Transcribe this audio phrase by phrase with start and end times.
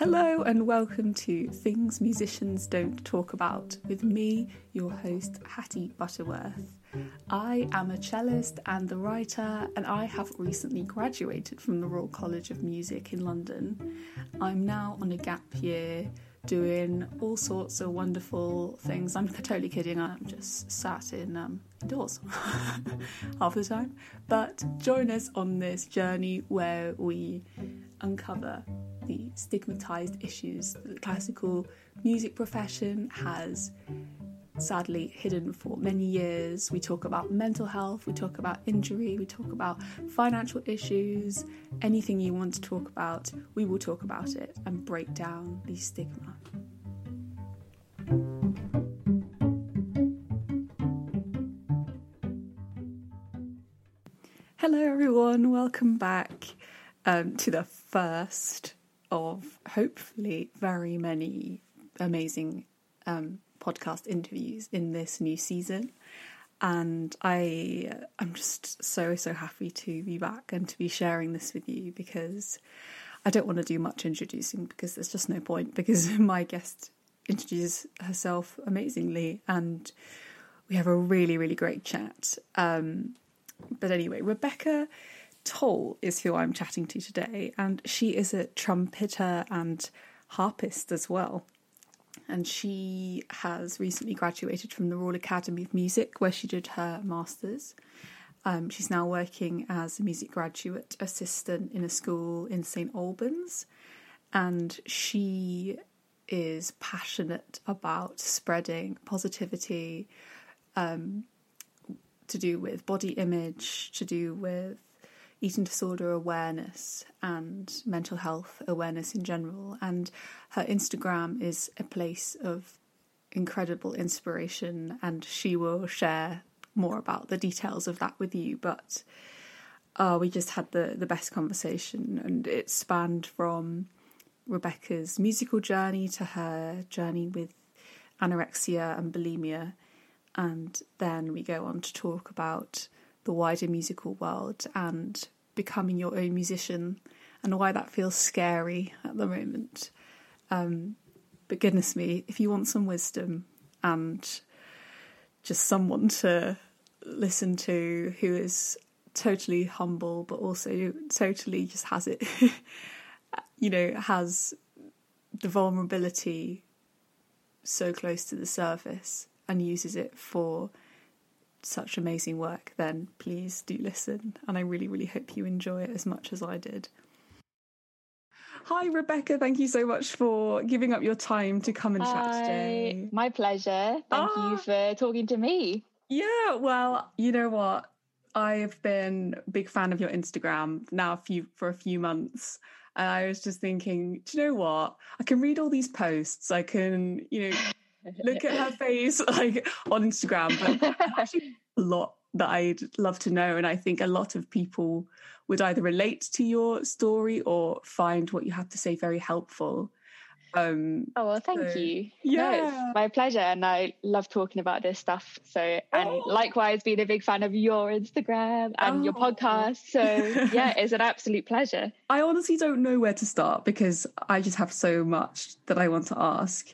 [0.00, 6.72] Hello and welcome to Things Musicians Don't Talk About with me, your host, Hattie Butterworth.
[7.28, 12.08] I am a cellist and a writer, and I have recently graduated from the Royal
[12.08, 14.06] College of Music in London.
[14.40, 16.10] I'm now on a gap year
[16.46, 19.16] doing all sorts of wonderful things.
[19.16, 22.20] I'm totally kidding, I'm just sat in um, indoors
[23.38, 23.94] half the time.
[24.28, 27.42] But join us on this journey where we
[28.02, 28.62] uncover
[29.06, 31.66] the stigmatized issues that the classical
[32.04, 33.72] music profession has
[34.58, 36.70] sadly hidden for many years.
[36.70, 41.44] We talk about mental health, we talk about injury, we talk about financial issues,
[41.82, 45.76] anything you want to talk about, we will talk about it and break down the
[45.76, 46.36] stigma.
[54.58, 56.44] Hello, everyone, welcome back
[57.06, 58.74] um, to the first
[59.10, 61.62] of hopefully very many
[61.98, 62.64] amazing
[63.06, 65.92] um, podcast interviews in this new season.
[66.62, 71.54] And I I'm just so, so happy to be back and to be sharing this
[71.54, 72.58] with you because
[73.24, 76.90] I don't want to do much introducing because there's just no point because my guest
[77.28, 79.90] introduces herself amazingly and
[80.68, 82.36] we have a really, really great chat.
[82.54, 83.14] Um,
[83.78, 84.88] but anyway, Rebecca
[85.44, 89.88] Toll is who I'm chatting to today, and she is a trumpeter and
[90.28, 91.44] harpist as well
[92.28, 97.00] and she has recently graduated from the Royal Academy of Music, where she did her
[97.04, 97.74] masters.
[98.44, 103.66] Um, she's now working as a music graduate assistant in a school in St Albans,
[104.32, 105.78] and she
[106.28, 110.08] is passionate about spreading positivity
[110.76, 111.24] um,
[112.28, 114.78] to do with body image, to do with
[115.40, 119.78] eating disorder awareness and mental health awareness in general.
[119.80, 120.10] And
[120.50, 122.74] her Instagram is a place of
[123.32, 126.42] incredible inspiration, and she will share
[126.74, 128.56] more about the details of that with you.
[128.56, 129.02] But
[129.96, 133.88] uh, we just had the, the best conversation, and it spanned from
[134.46, 137.54] Rebecca's musical journey to her journey with
[138.20, 139.74] anorexia and bulimia.
[140.34, 142.88] And then we go on to talk about
[143.24, 147.00] the wider musical world and becoming your own musician
[147.42, 149.90] and why that feels scary at the moment.
[150.50, 150.96] Um,
[151.48, 153.44] but goodness me, if you want some wisdom
[153.82, 154.40] and
[155.42, 156.56] just someone to
[157.04, 158.78] listen to who is
[159.14, 162.22] totally humble but also totally just has it,
[163.58, 164.54] you know, has
[165.38, 166.62] the vulnerability
[167.64, 170.70] so close to the surface and uses it for
[171.62, 174.36] such amazing work, then please do listen.
[174.48, 176.88] And I really, really hope you enjoy it as much as I did.
[178.64, 179.38] Hi, Rebecca.
[179.38, 183.08] Thank you so much for giving up your time to come and Hi, chat today.
[183.10, 183.96] My pleasure.
[184.10, 184.62] Thank you ah!
[184.64, 185.84] for talking to me.
[186.08, 187.90] Yeah, well, you know what?
[188.34, 192.58] I've been a big fan of your Instagram now a few for a few months.
[192.96, 194.96] And I was just thinking, do you know what?
[195.18, 196.50] I can read all these posts.
[196.50, 197.56] I can, you know,
[198.24, 200.80] look at her face like on Instagram.
[200.80, 203.56] But actually a lot that I'd love to know.
[203.56, 205.06] And I think a lot of people
[205.48, 209.90] would either relate to your story or find what you have to say very helpful.
[210.54, 212.10] Um, oh well, thank so, you.
[212.24, 215.38] Yeah, no, it's my pleasure, and I love talking about this stuff.
[215.44, 216.24] So, and oh.
[216.26, 219.02] likewise, being a big fan of your Instagram and oh.
[219.02, 219.78] your podcast.
[219.88, 220.02] So,
[220.52, 221.92] yeah, it's an absolute pleasure.
[222.08, 225.88] I honestly don't know where to start because I just have so much that I
[225.88, 226.72] want to ask.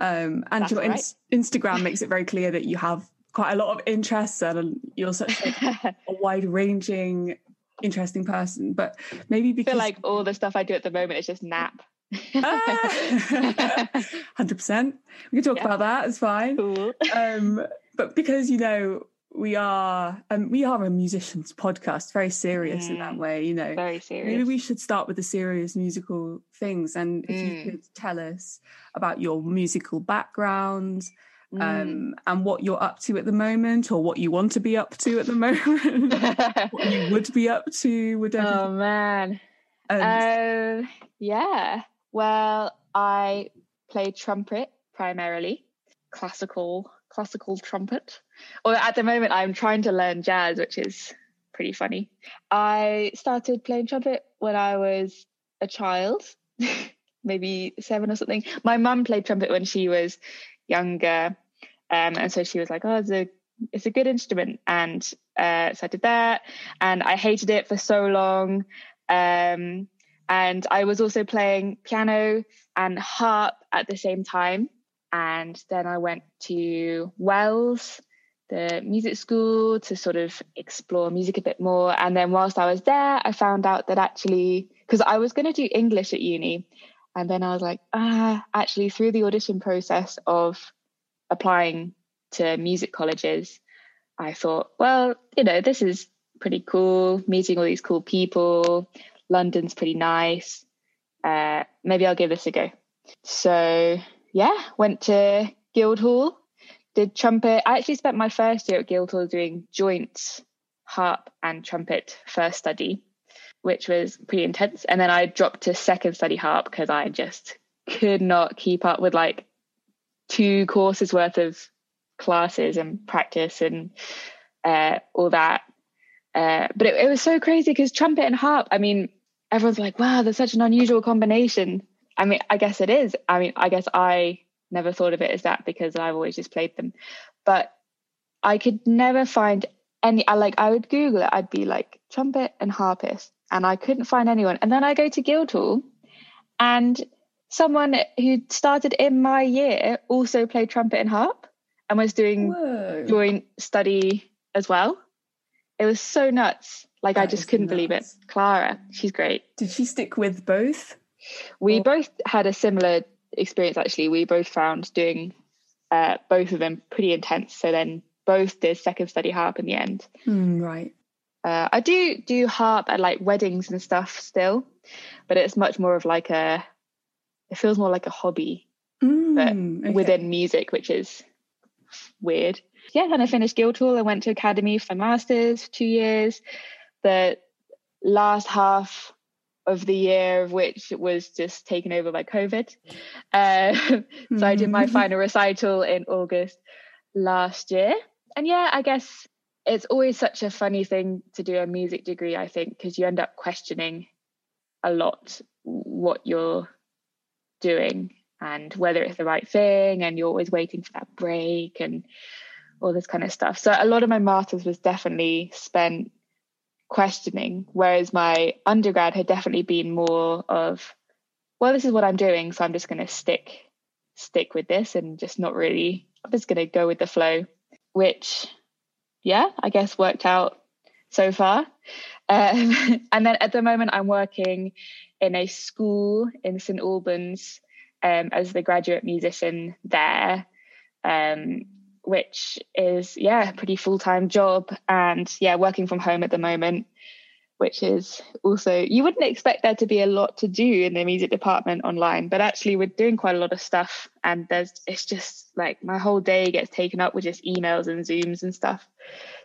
[0.00, 1.14] Um, and your right.
[1.30, 4.80] in- Instagram makes it very clear that you have quite a lot of interests and
[4.96, 7.36] you're such a, a wide ranging,
[7.82, 8.72] interesting person.
[8.72, 11.26] But maybe because I feel like all the stuff I do at the moment is
[11.26, 11.82] just nap.
[12.34, 13.88] Ah!
[14.36, 14.96] Hundred percent.
[15.30, 15.64] We can talk yeah.
[15.64, 16.08] about that.
[16.08, 16.56] It's fine.
[16.56, 16.92] Cool.
[17.14, 22.86] Um, but because you know we are um, we are a musicians podcast very serious
[22.86, 23.18] mm, in that mm.
[23.18, 27.24] way you know very serious maybe we should start with the serious musical things and
[27.28, 27.64] if mm.
[27.64, 28.60] you could tell us
[28.94, 31.04] about your musical background
[31.52, 32.12] um, mm.
[32.26, 34.96] and what you're up to at the moment or what you want to be up
[34.98, 36.12] to at the moment
[36.72, 39.40] what you would be up to would oh man
[39.88, 40.84] and...
[40.84, 40.88] uh,
[41.18, 41.82] yeah
[42.12, 43.48] well i
[43.88, 45.64] play trumpet primarily
[46.10, 48.20] classical classical trumpet.
[48.64, 51.12] Or at the moment, I'm trying to learn jazz, which is
[51.52, 52.10] pretty funny.
[52.50, 55.26] I started playing trumpet when I was
[55.60, 56.22] a child,
[57.24, 58.44] maybe seven or something.
[58.64, 60.18] My mum played trumpet when she was
[60.68, 61.36] younger.
[61.90, 63.28] Um, and so she was like, oh, it's a,
[63.72, 64.60] it's a good instrument.
[64.66, 65.02] And
[65.38, 66.42] uh, so I did that.
[66.80, 68.64] And I hated it for so long.
[69.08, 69.88] Um,
[70.30, 72.44] And I was also playing piano
[72.76, 74.70] and harp at the same time.
[75.12, 78.00] And then I went to Wells,
[78.48, 81.98] the music school, to sort of explore music a bit more.
[81.98, 85.46] And then whilst I was there, I found out that actually, because I was going
[85.46, 86.66] to do English at uni.
[87.16, 90.72] And then I was like, ah, actually, through the audition process of
[91.28, 91.94] applying
[92.32, 93.58] to music colleges,
[94.18, 96.06] I thought, well, you know, this is
[96.40, 98.88] pretty cool, meeting all these cool people.
[99.28, 100.64] London's pretty nice.
[101.24, 102.70] Uh, maybe I'll give this a go.
[103.24, 103.98] So
[104.32, 106.38] yeah, went to Guildhall,
[106.94, 107.62] did trumpet.
[107.66, 110.40] I actually spent my first year at Guildhall doing joint
[110.84, 113.02] harp and trumpet first study,
[113.62, 114.84] which was pretty intense.
[114.84, 117.56] And then I dropped to second study harp because I just
[117.88, 119.46] could not keep up with like
[120.28, 121.58] two courses worth of
[122.18, 123.90] classes and practice and
[124.64, 125.62] uh, all that.
[126.34, 129.08] Uh, but it, it was so crazy because trumpet and harp, I mean,
[129.50, 131.82] everyone's like, wow, there's such an unusual combination.
[132.20, 133.16] I mean, I guess it is.
[133.26, 134.40] I mean, I guess I
[134.70, 136.92] never thought of it as that because I've always just played them.
[137.46, 137.72] But
[138.42, 139.64] I could never find
[140.02, 141.30] any, I like, I would Google it.
[141.32, 144.58] I'd be like trumpet and harpist, and I couldn't find anyone.
[144.60, 145.82] And then I go to Guildhall,
[146.58, 147.00] and
[147.48, 151.46] someone who started in my year also played trumpet and harp
[151.88, 153.06] and was doing Whoa.
[153.08, 154.98] joint study as well.
[155.78, 156.86] It was so nuts.
[157.02, 157.74] Like that I just couldn't nuts.
[157.74, 158.04] believe it.
[158.26, 159.42] Clara, she's great.
[159.56, 160.96] Did she stick with both?
[161.58, 163.02] We both had a similar
[163.32, 164.08] experience actually.
[164.08, 165.34] We both found doing
[165.90, 167.54] uh, both of them pretty intense.
[167.54, 170.06] So then both did second study harp in the end.
[170.26, 170.94] Mm, right.
[171.42, 174.66] Uh, I do do harp at like weddings and stuff still,
[175.26, 176.64] but it's much more of like a.
[177.50, 178.68] It feels more like a hobby,
[179.02, 179.94] mm, but okay.
[179.94, 181.22] within music, which is
[182.20, 182.60] weird.
[182.92, 183.98] Yeah, then I finished Guildhall.
[183.98, 186.40] I went to academy for masters, two years.
[187.02, 187.38] The
[188.02, 189.12] last half
[189.70, 192.74] of the year of which was just taken over by COVID.
[193.32, 193.74] Uh,
[194.36, 194.92] so I did my mm-hmm.
[194.92, 196.58] final recital in August
[197.14, 197.94] last year.
[198.36, 199.26] And yeah, I guess
[199.64, 203.06] it's always such a funny thing to do a music degree, I think, because you
[203.06, 204.06] end up questioning
[204.82, 206.68] a lot what you're
[207.60, 210.02] doing and whether it's the right thing.
[210.02, 212.04] And you're always waiting for that break and
[212.80, 213.58] all this kind of stuff.
[213.58, 216.10] So a lot of my masters was definitely spent
[216.90, 220.94] questioning, whereas my undergrad had definitely been more of,
[221.58, 223.60] well, this is what I'm doing, so I'm just going to stick
[224.16, 226.06] stick with this and just not really.
[226.24, 227.46] I'm just going to go with the flow,
[227.92, 228.46] which,
[229.22, 230.60] yeah, I guess worked out
[231.10, 231.66] so far.
[232.32, 232.76] Um,
[233.10, 234.70] and then at the moment, I'm working
[235.20, 237.60] in a school in St Albans
[238.04, 240.46] um, as the graduate musician there.
[241.02, 241.62] Um,
[242.02, 246.38] which is yeah, a pretty full time job, and yeah, working from home at the
[246.38, 246.86] moment,
[247.58, 251.04] which is also you wouldn't expect there to be a lot to do in the
[251.04, 255.04] music department online, but actually we're doing quite a lot of stuff, and there's it's
[255.04, 258.88] just like my whole day gets taken up with just emails and zooms and stuff.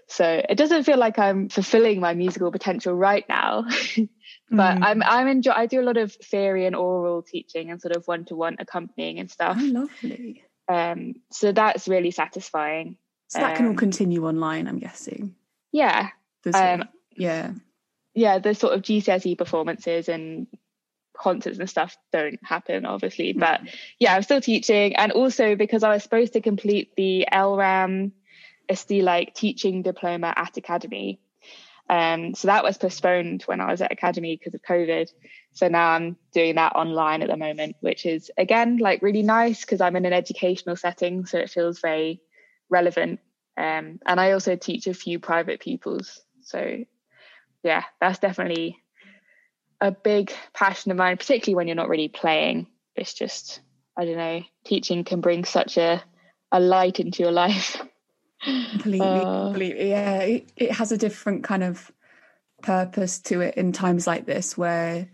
[0.08, 3.66] So it doesn't feel like I'm fulfilling my musical potential right now.
[4.50, 4.80] but mm.
[4.82, 8.08] I'm I'm enjoy I do a lot of theory and oral teaching and sort of
[8.08, 9.58] one to one accompanying and stuff.
[9.60, 10.45] Oh, lovely.
[10.68, 12.98] Um, so that's really satisfying.
[13.28, 15.36] So that can all um, continue online, I'm guessing.
[15.72, 16.10] Yeah.
[16.54, 16.84] Um,
[17.16, 17.52] yeah.
[18.14, 20.48] Yeah, the sort of GCSE performances and
[21.18, 23.34] concerts and stuff don't happen, obviously.
[23.34, 23.40] Mm.
[23.40, 23.62] But
[24.00, 24.96] yeah, I'm still teaching.
[24.96, 28.12] And also because I was supposed to complete the LRAM,
[28.88, 31.20] the like teaching diploma at Academy.
[31.90, 35.10] Um, so that was postponed when I was at Academy because of COVID.
[35.54, 39.62] So now I'm doing that online at the moment, which is again like really nice
[39.62, 42.22] because I'm in an educational setting, so it feels very
[42.70, 43.20] relevant.
[43.58, 46.84] Um, and I also teach a few private pupils, so
[47.64, 48.78] yeah, that's definitely
[49.80, 52.68] a big passion of mine, particularly when you're not really playing.
[52.96, 53.62] It's just
[53.98, 56.04] I don't know, teaching can bring such a
[56.52, 57.82] a light into your life.
[58.46, 59.90] completely, uh, completely.
[59.90, 61.92] Yeah, it, it has a different kind of
[62.62, 65.10] purpose to it in times like this where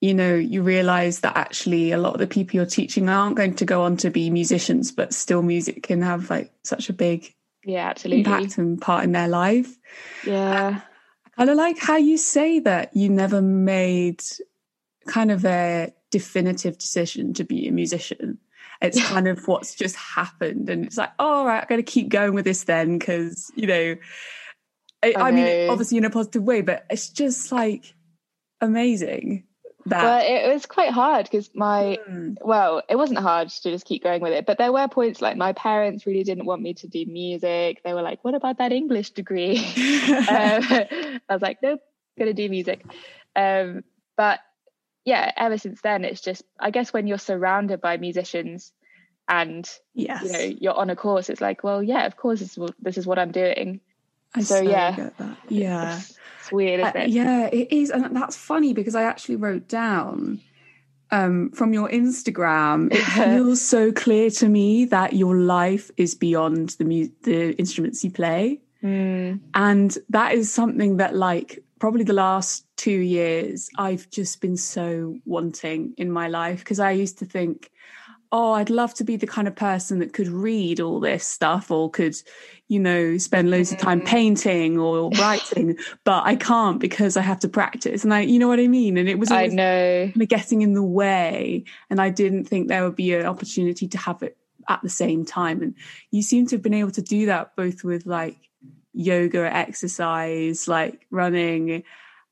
[0.00, 3.54] you know, you realize that actually a lot of the people you're teaching aren't going
[3.54, 7.34] to go on to be musicians, but still music can have like such a big
[7.64, 9.76] yeah, absolutely impact and part in their life.
[10.24, 10.80] Yeah.
[11.26, 14.22] I kind of like how you say that you never made
[15.08, 18.38] kind of a definitive decision to be a musician.
[18.80, 20.68] It's kind of what's just happened.
[20.68, 23.50] And it's like, oh, all right, I'm going to keep going with this then because,
[23.54, 23.96] you know,
[25.02, 27.94] I, I, I mean, obviously in a positive way, but it's just like
[28.60, 29.44] amazing
[29.86, 30.02] that.
[30.02, 32.36] Well, it was quite hard because my mm.
[32.40, 35.36] well, it wasn't hard to just keep going with it, but there were points like
[35.36, 37.82] my parents really didn't want me to do music.
[37.84, 39.58] They were like, "What about that English degree?"
[40.18, 41.80] um, I was like, "Nope,
[42.18, 42.84] gonna do music."
[43.36, 43.84] Um,
[44.16, 44.40] but
[45.08, 48.72] yeah, ever since then, it's just I guess when you're surrounded by musicians
[49.26, 50.22] and yes.
[50.22, 52.74] you know you're on a course, it's like, well, yeah, of course, this is what,
[52.80, 53.80] this is what I'm doing.
[54.34, 55.10] I so, so yeah,
[55.48, 57.08] yeah, it's, it's weird, isn't uh, it?
[57.08, 60.40] Yeah, it is, and that's funny because I actually wrote down
[61.10, 66.70] um, from your Instagram, it feels so clear to me that your life is beyond
[66.78, 69.40] the mu- the instruments you play, mm.
[69.54, 75.16] and that is something that, like, probably the last two years, I've just been so
[75.24, 77.70] wanting in my life because I used to think,
[78.30, 81.70] oh, I'd love to be the kind of person that could read all this stuff
[81.70, 82.14] or could,
[82.68, 84.06] you know, spend loads of time mm.
[84.06, 88.04] painting or writing, but I can't because I have to practice.
[88.04, 88.98] And I, you know what I mean?
[88.98, 91.64] And it was I know getting in the way.
[91.88, 94.36] And I didn't think there would be an opportunity to have it
[94.68, 95.62] at the same time.
[95.62, 95.74] And
[96.10, 98.36] you seem to have been able to do that both with like
[98.98, 101.84] yoga exercise, like running,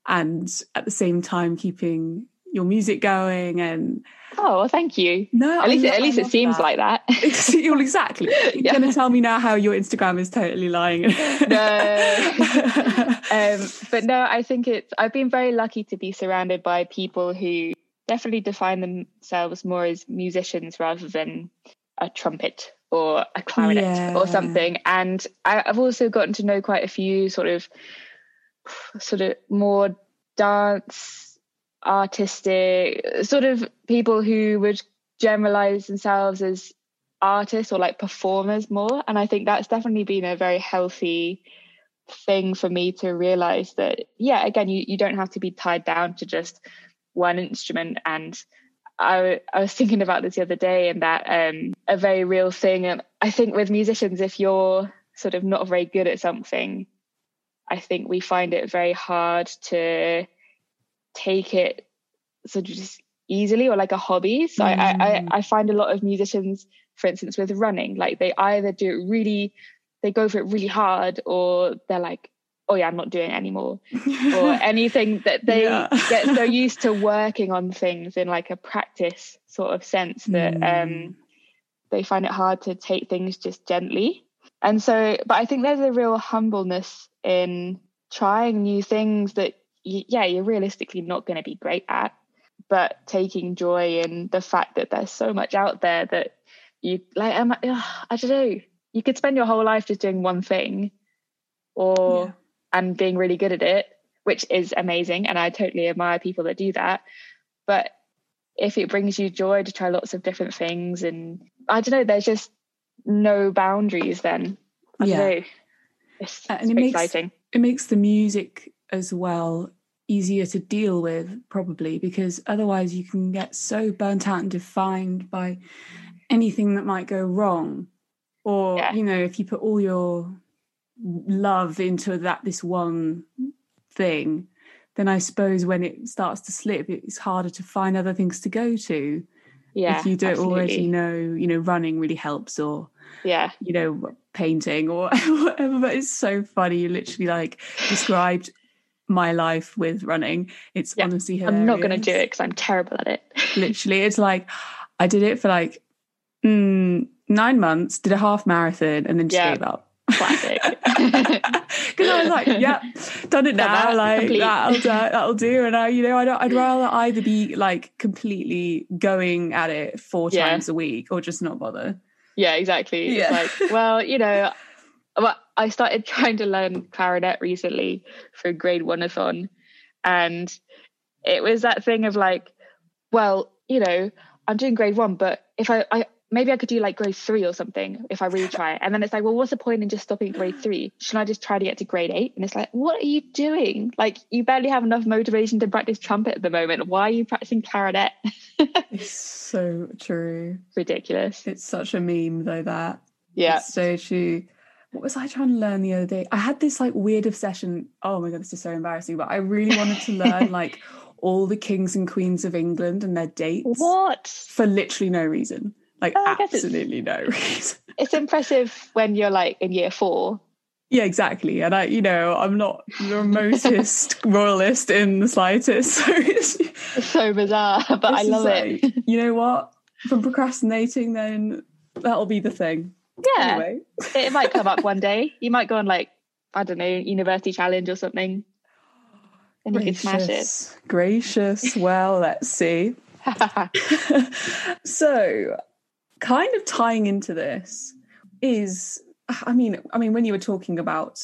[0.05, 4.03] and at the same time keeping your music going and
[4.37, 5.27] Oh, well, thank you.
[5.31, 6.63] No, at least at least it seems that.
[6.63, 7.03] like that.
[7.23, 8.27] exactly.
[8.53, 8.73] You're yeah.
[8.73, 11.01] going to tell me now how your Instagram is totally lying.
[11.01, 11.07] no,
[13.31, 14.93] um, but no, I think it's.
[14.97, 17.73] I've been very lucky to be surrounded by people who
[18.07, 21.49] definitely define themselves more as musicians rather than
[21.97, 24.13] a trumpet or a clarinet yeah.
[24.15, 24.77] or something.
[24.85, 27.67] And I, I've also gotten to know quite a few sort of,
[28.99, 29.95] sort of more
[30.35, 31.27] dance
[31.85, 34.81] artistic sort of people who would
[35.19, 36.73] generalize themselves as
[37.21, 41.41] artists or like performers more and i think that's definitely been a very healthy
[42.25, 45.83] thing for me to realize that yeah again you, you don't have to be tied
[45.83, 46.59] down to just
[47.13, 48.39] one instrument and
[48.99, 52.51] I, I was thinking about this the other day and that um, a very real
[52.51, 56.87] thing and i think with musicians if you're sort of not very good at something
[57.69, 60.25] i think we find it very hard to
[61.13, 61.87] take it
[62.47, 64.47] sort of just easily or like a hobby.
[64.47, 64.77] So mm.
[64.77, 65.27] I, I mm.
[65.31, 69.09] I find a lot of musicians, for instance, with running, like they either do it
[69.09, 69.53] really,
[70.01, 72.29] they go for it really hard, or they're like,
[72.69, 73.79] oh yeah, I'm not doing it anymore,
[74.35, 75.87] or anything that they yeah.
[76.09, 80.55] get so used to working on things in like a practice sort of sense that
[80.55, 80.83] mm.
[80.83, 81.15] um
[81.89, 84.23] they find it hard to take things just gently.
[84.61, 87.79] And so, but I think there's a real humbleness in
[88.11, 92.13] trying new things that yeah, you're realistically not going to be great at,
[92.69, 96.35] but taking joy in the fact that there's so much out there that
[96.81, 97.35] you like.
[97.35, 98.59] Um, I don't know.
[98.91, 100.91] You could spend your whole life just doing one thing,
[101.75, 102.31] or yeah.
[102.73, 103.85] And being really good at it,
[104.23, 107.01] which is amazing, and I totally admire people that do that.
[107.65, 107.91] But
[108.55, 112.03] if it brings you joy to try lots of different things, and I don't know,
[112.03, 112.51] there's just
[113.05, 114.21] no boundaries.
[114.21, 114.57] Then
[114.99, 115.17] I yeah.
[115.17, 115.41] know.
[116.19, 117.31] It's, uh, and it's it makes, exciting.
[117.53, 119.71] It makes the music as well
[120.07, 125.29] easier to deal with probably because otherwise you can get so burnt out and defined
[125.29, 125.59] by
[126.29, 127.87] anything that might go wrong
[128.43, 128.93] or yeah.
[128.93, 130.33] you know if you put all your
[131.03, 133.23] love into that this one
[133.91, 134.47] thing
[134.95, 138.49] then i suppose when it starts to slip it's harder to find other things to
[138.49, 139.23] go to
[139.73, 140.55] yeah if you don't absolutely.
[140.55, 142.89] already know you know running really helps or
[143.23, 148.51] yeah you know painting or whatever but it's so funny you literally like described
[149.07, 150.51] my life with running.
[150.73, 151.59] It's yeah, honestly hilarious.
[151.59, 153.23] I'm not going to do it because I'm terrible at it.
[153.57, 154.49] Literally, it's like
[154.99, 155.81] I did it for like
[156.45, 159.53] mm, nine months, did a half marathon, and then just yeah.
[159.53, 159.86] gave up.
[160.11, 160.59] Classic.
[161.97, 162.81] Because I was like, yeah,
[163.29, 163.93] done it now.
[163.95, 165.65] like that'll do, that'll do.
[165.65, 169.99] And I, you know, I don't, I'd rather either be like completely going at it
[169.99, 170.47] four yeah.
[170.47, 171.99] times a week or just not bother.
[172.35, 173.17] Yeah, exactly.
[173.17, 173.41] Yeah.
[173.41, 174.51] It's like, well, you know,
[175.57, 179.49] I started trying to learn clarinet recently for grade one on,
[180.03, 180.59] and
[181.25, 182.51] it was that thing of like,
[183.11, 184.11] well, you know,
[184.47, 187.45] I'm doing grade one, but if I, I maybe I could do like grade three
[187.45, 188.73] or something if I really try.
[188.73, 190.93] And then it's like, well, what's the point in just stopping grade three?
[190.99, 192.33] Should I just try to get to grade eight?
[192.35, 193.93] And it's like, what are you doing?
[193.97, 196.87] Like, you barely have enough motivation to practice trumpet at the moment.
[196.87, 198.11] Why are you practicing clarinet?
[198.59, 200.59] it's so true.
[200.75, 201.47] Ridiculous.
[201.47, 203.01] It's such a meme, though, that.
[203.33, 203.57] Yeah.
[203.57, 204.43] It's so true
[204.91, 206.25] what was I trying to learn the other day?
[206.31, 207.89] I had this like weird obsession.
[208.01, 209.17] Oh my god, this is so embarrassing.
[209.17, 210.79] But I really wanted to learn like
[211.17, 213.79] all the kings and queens of England and their dates.
[213.79, 214.27] What?
[214.27, 215.75] For literally no reason.
[216.01, 217.77] Like oh, absolutely no reason.
[217.97, 220.39] It's impressive when you're like in year four.
[220.89, 221.61] Yeah, exactly.
[221.63, 225.95] And I, you know, I'm not the remotest royalist in the slightest.
[225.95, 226.55] So it's,
[226.95, 228.93] it's so bizarre, but I love it.
[229.05, 229.73] You know what?
[230.07, 231.63] From procrastinating, then
[231.95, 232.93] that'll be the thing.
[233.17, 233.47] Yeah.
[233.47, 233.79] Anyway.
[234.15, 235.33] it might come up one day.
[235.41, 236.09] You might go on like,
[236.53, 238.45] I don't know, university challenge or something.
[239.65, 240.77] then gracious, you can smash it.
[240.87, 241.75] Gracious.
[241.75, 242.95] Well, let's see.
[244.85, 245.57] so,
[246.19, 247.93] kind of tying into this
[248.41, 251.23] is, I mean, I mean, when you were talking about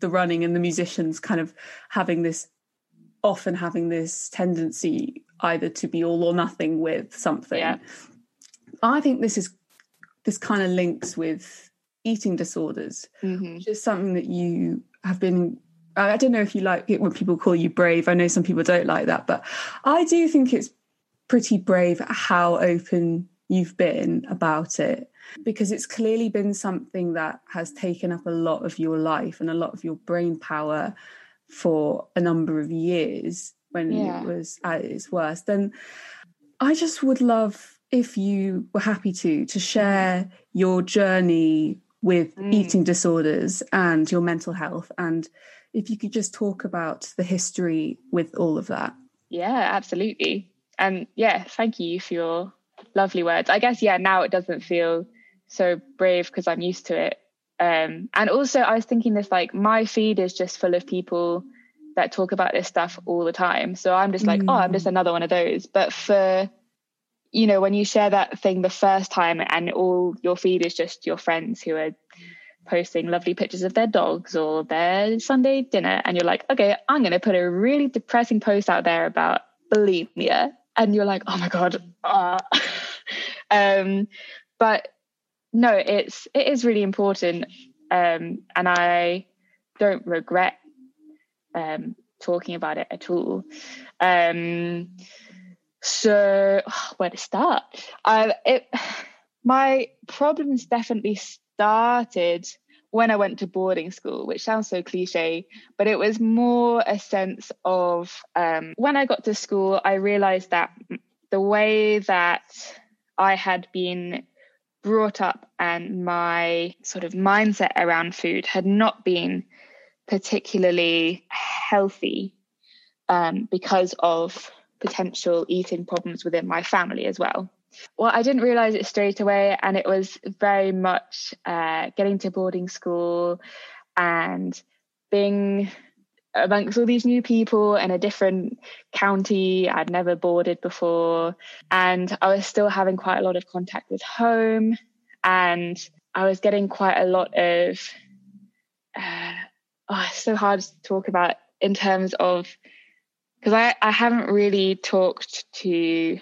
[0.00, 1.54] the running and the musicians kind of
[1.88, 2.48] having this,
[3.22, 7.58] often having this tendency either to be all or nothing with something.
[7.58, 7.78] Yeah.
[8.82, 9.54] I think this is
[10.24, 11.70] this kind of links with
[12.04, 13.54] eating disorders, mm-hmm.
[13.54, 15.58] which is something that you have been.
[15.96, 18.08] I don't know if you like it when people call you brave.
[18.08, 19.44] I know some people don't like that, but
[19.84, 20.70] I do think it's
[21.28, 25.10] pretty brave how open you've been about it
[25.44, 29.50] because it's clearly been something that has taken up a lot of your life and
[29.50, 30.94] a lot of your brain power
[31.48, 34.20] for a number of years when yeah.
[34.20, 35.48] it was at its worst.
[35.48, 35.72] And
[36.60, 42.52] I just would love if you were happy to to share your journey with mm.
[42.52, 45.28] eating disorders and your mental health and
[45.72, 48.94] if you could just talk about the history with all of that
[49.28, 52.52] yeah absolutely and yeah thank you for your
[52.94, 55.06] lovely words i guess yeah now it doesn't feel
[55.48, 57.18] so brave because i'm used to it
[57.60, 61.44] um, and also i was thinking this like my feed is just full of people
[61.94, 64.46] that talk about this stuff all the time so i'm just like mm.
[64.48, 64.90] oh i'm just mm.
[64.90, 66.50] another one of those but for
[67.32, 70.74] you know, when you share that thing the first time and all your feed is
[70.74, 71.90] just your friends who are
[72.66, 77.00] posting lovely pictures of their dogs or their Sunday dinner, and you're like, okay, I'm
[77.00, 79.40] going to put a really depressing post out there about
[79.72, 80.52] bulimia.
[80.76, 81.82] And you're like, oh my God.
[82.02, 82.38] Uh.
[83.50, 84.08] um,
[84.58, 84.88] but
[85.52, 87.46] no, it's, it is really important.
[87.90, 89.26] Um, and I
[89.78, 90.54] don't regret
[91.54, 93.44] um, talking about it at all.
[94.00, 94.96] Um,
[95.82, 96.62] so
[96.96, 97.62] where to start?
[98.06, 98.66] It
[99.44, 102.46] my problems definitely started
[102.92, 105.46] when I went to boarding school, which sounds so cliche,
[105.78, 110.50] but it was more a sense of um, when I got to school, I realized
[110.50, 110.70] that
[111.30, 112.42] the way that
[113.16, 114.24] I had been
[114.82, 119.44] brought up and my sort of mindset around food had not been
[120.06, 122.34] particularly healthy
[123.08, 124.50] um, because of
[124.80, 127.50] potential eating problems within my family as well.
[127.96, 132.30] Well, I didn't realize it straight away, and it was very much uh, getting to
[132.30, 133.40] boarding school
[133.96, 134.60] and
[135.10, 135.70] being
[136.34, 138.58] amongst all these new people in a different
[138.92, 141.36] county I'd never boarded before.
[141.70, 144.76] And I was still having quite a lot of contact with home,
[145.22, 145.78] and
[146.14, 147.80] I was getting quite a lot of,
[148.96, 149.32] uh,
[149.88, 152.48] oh, it's so hard to talk about in terms of
[153.38, 156.20] because I, I haven't really talked to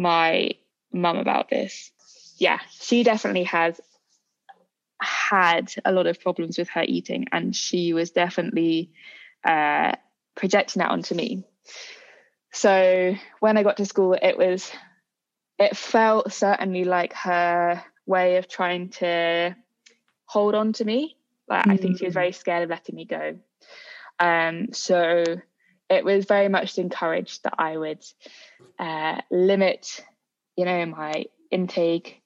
[0.00, 0.52] my
[0.92, 1.92] mum about this.
[2.38, 3.78] Yeah, she definitely has
[5.00, 8.90] had a lot of problems with her eating, and she was definitely
[9.44, 9.92] uh,
[10.34, 11.44] projecting that onto me.
[12.52, 14.72] So when I got to school, it was,
[15.58, 19.54] it felt certainly like her way of trying to
[20.24, 21.16] hold on to me.
[21.46, 21.72] Like mm.
[21.72, 22.22] I think she was mm.
[22.22, 23.38] very scared of letting me go.
[24.18, 25.24] Um, so
[25.90, 28.02] it was very much encouraged that I would
[28.78, 30.02] uh, limit,
[30.56, 32.22] you know, my intake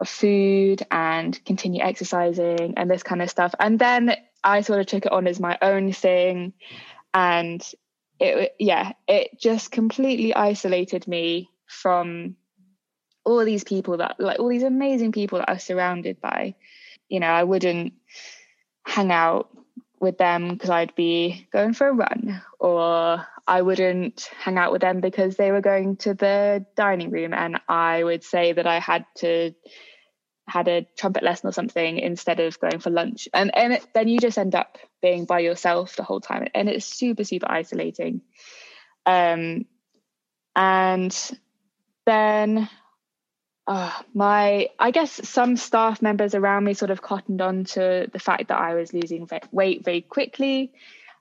[0.00, 3.54] of food and continue exercising and this kind of stuff.
[3.60, 6.54] And then I sort of took it on as my own thing,
[7.14, 7.62] and
[8.18, 12.36] it, yeah, it just completely isolated me from
[13.24, 16.54] all these people that, like, all these amazing people that I was surrounded by.
[17.08, 17.92] You know, I wouldn't
[18.84, 19.50] hang out
[20.02, 24.82] with them because I'd be going for a run, or I wouldn't hang out with
[24.82, 28.80] them because they were going to the dining room, and I would say that I
[28.80, 29.54] had to
[30.48, 34.08] had a trumpet lesson or something instead of going for lunch, and and it, then
[34.08, 38.22] you just end up being by yourself the whole time, and it's super super isolating.
[39.06, 39.66] Um,
[40.54, 41.38] and
[42.04, 42.68] then
[43.66, 48.18] uh, my I guess some staff members around me sort of cottoned on to the
[48.18, 50.72] fact that I was losing weight very quickly,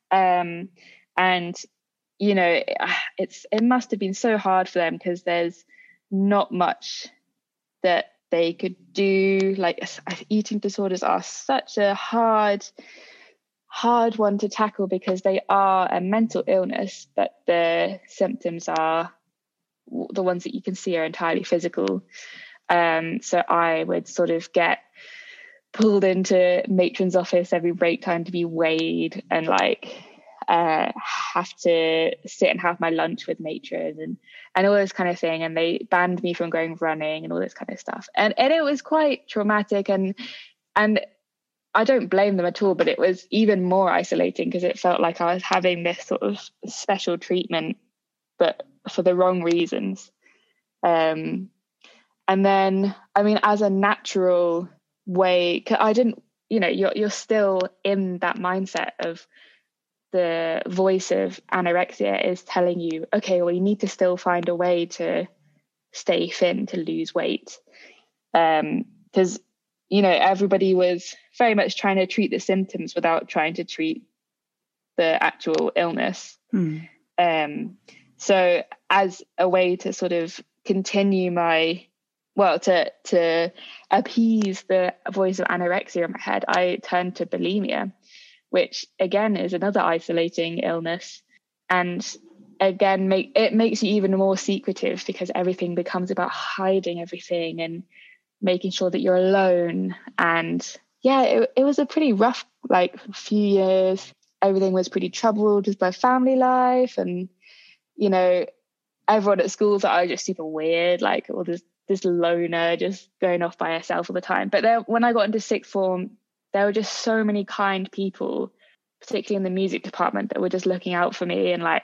[0.09, 0.69] um,
[1.15, 1.55] and
[2.17, 2.63] you know
[3.17, 5.63] it's it must have been so hard for them because there's
[6.09, 7.07] not much
[7.83, 9.55] that they could do.
[9.57, 9.87] Like
[10.29, 12.65] eating disorders are such a hard
[13.67, 19.13] hard one to tackle because they are a mental illness, but the symptoms are
[20.11, 22.03] the ones that you can see are entirely physical.
[22.69, 24.79] Um, so I would sort of get
[25.73, 30.03] pulled into matron's office every break time to be weighed and like
[30.47, 30.91] uh,
[31.33, 34.17] have to sit and have my lunch with matron and
[34.53, 37.39] and all this kind of thing and they banned me from going running and all
[37.39, 40.15] this kind of stuff and and it was quite traumatic and
[40.75, 40.99] and
[41.73, 44.99] I don't blame them at all, but it was even more isolating because it felt
[44.99, 47.77] like I was having this sort of special treatment,
[48.41, 50.11] but for the wrong reasons.
[50.81, 51.51] Um,
[52.27, 54.67] and then, I mean, as a natural
[55.05, 59.27] way, I didn't, you know, you're you're still in that mindset of
[60.11, 64.55] the voice of anorexia is telling you, okay, well, you need to still find a
[64.55, 65.27] way to
[65.93, 67.59] stay thin to lose weight,
[68.33, 69.43] because um,
[69.89, 74.01] you know everybody was very much trying to treat the symptoms without trying to treat
[74.97, 76.39] the actual illness.
[76.49, 76.79] Hmm.
[77.19, 77.77] Um,
[78.21, 81.85] so as a way to sort of continue my
[82.35, 83.51] well to to
[83.89, 87.91] appease the voice of anorexia in my head i turned to bulimia
[88.51, 91.23] which again is another isolating illness.
[91.69, 92.05] And
[92.59, 97.83] again make it makes you even more secretive because everything becomes about hiding everything and
[98.39, 99.95] making sure that you're alone.
[100.19, 100.61] And
[101.01, 104.13] yeah it, it was a pretty rough like few years.
[104.41, 107.29] Everything was pretty troubled with my family life and
[108.01, 108.47] you know,
[109.07, 112.75] everyone at school thought I was oh, just super weird, like all this this loner
[112.75, 114.49] just going off by herself all the time.
[114.49, 116.11] But then when I got into sixth form,
[116.51, 118.53] there were just so many kind people,
[119.01, 121.51] particularly in the music department, that were just looking out for me.
[121.51, 121.83] And like,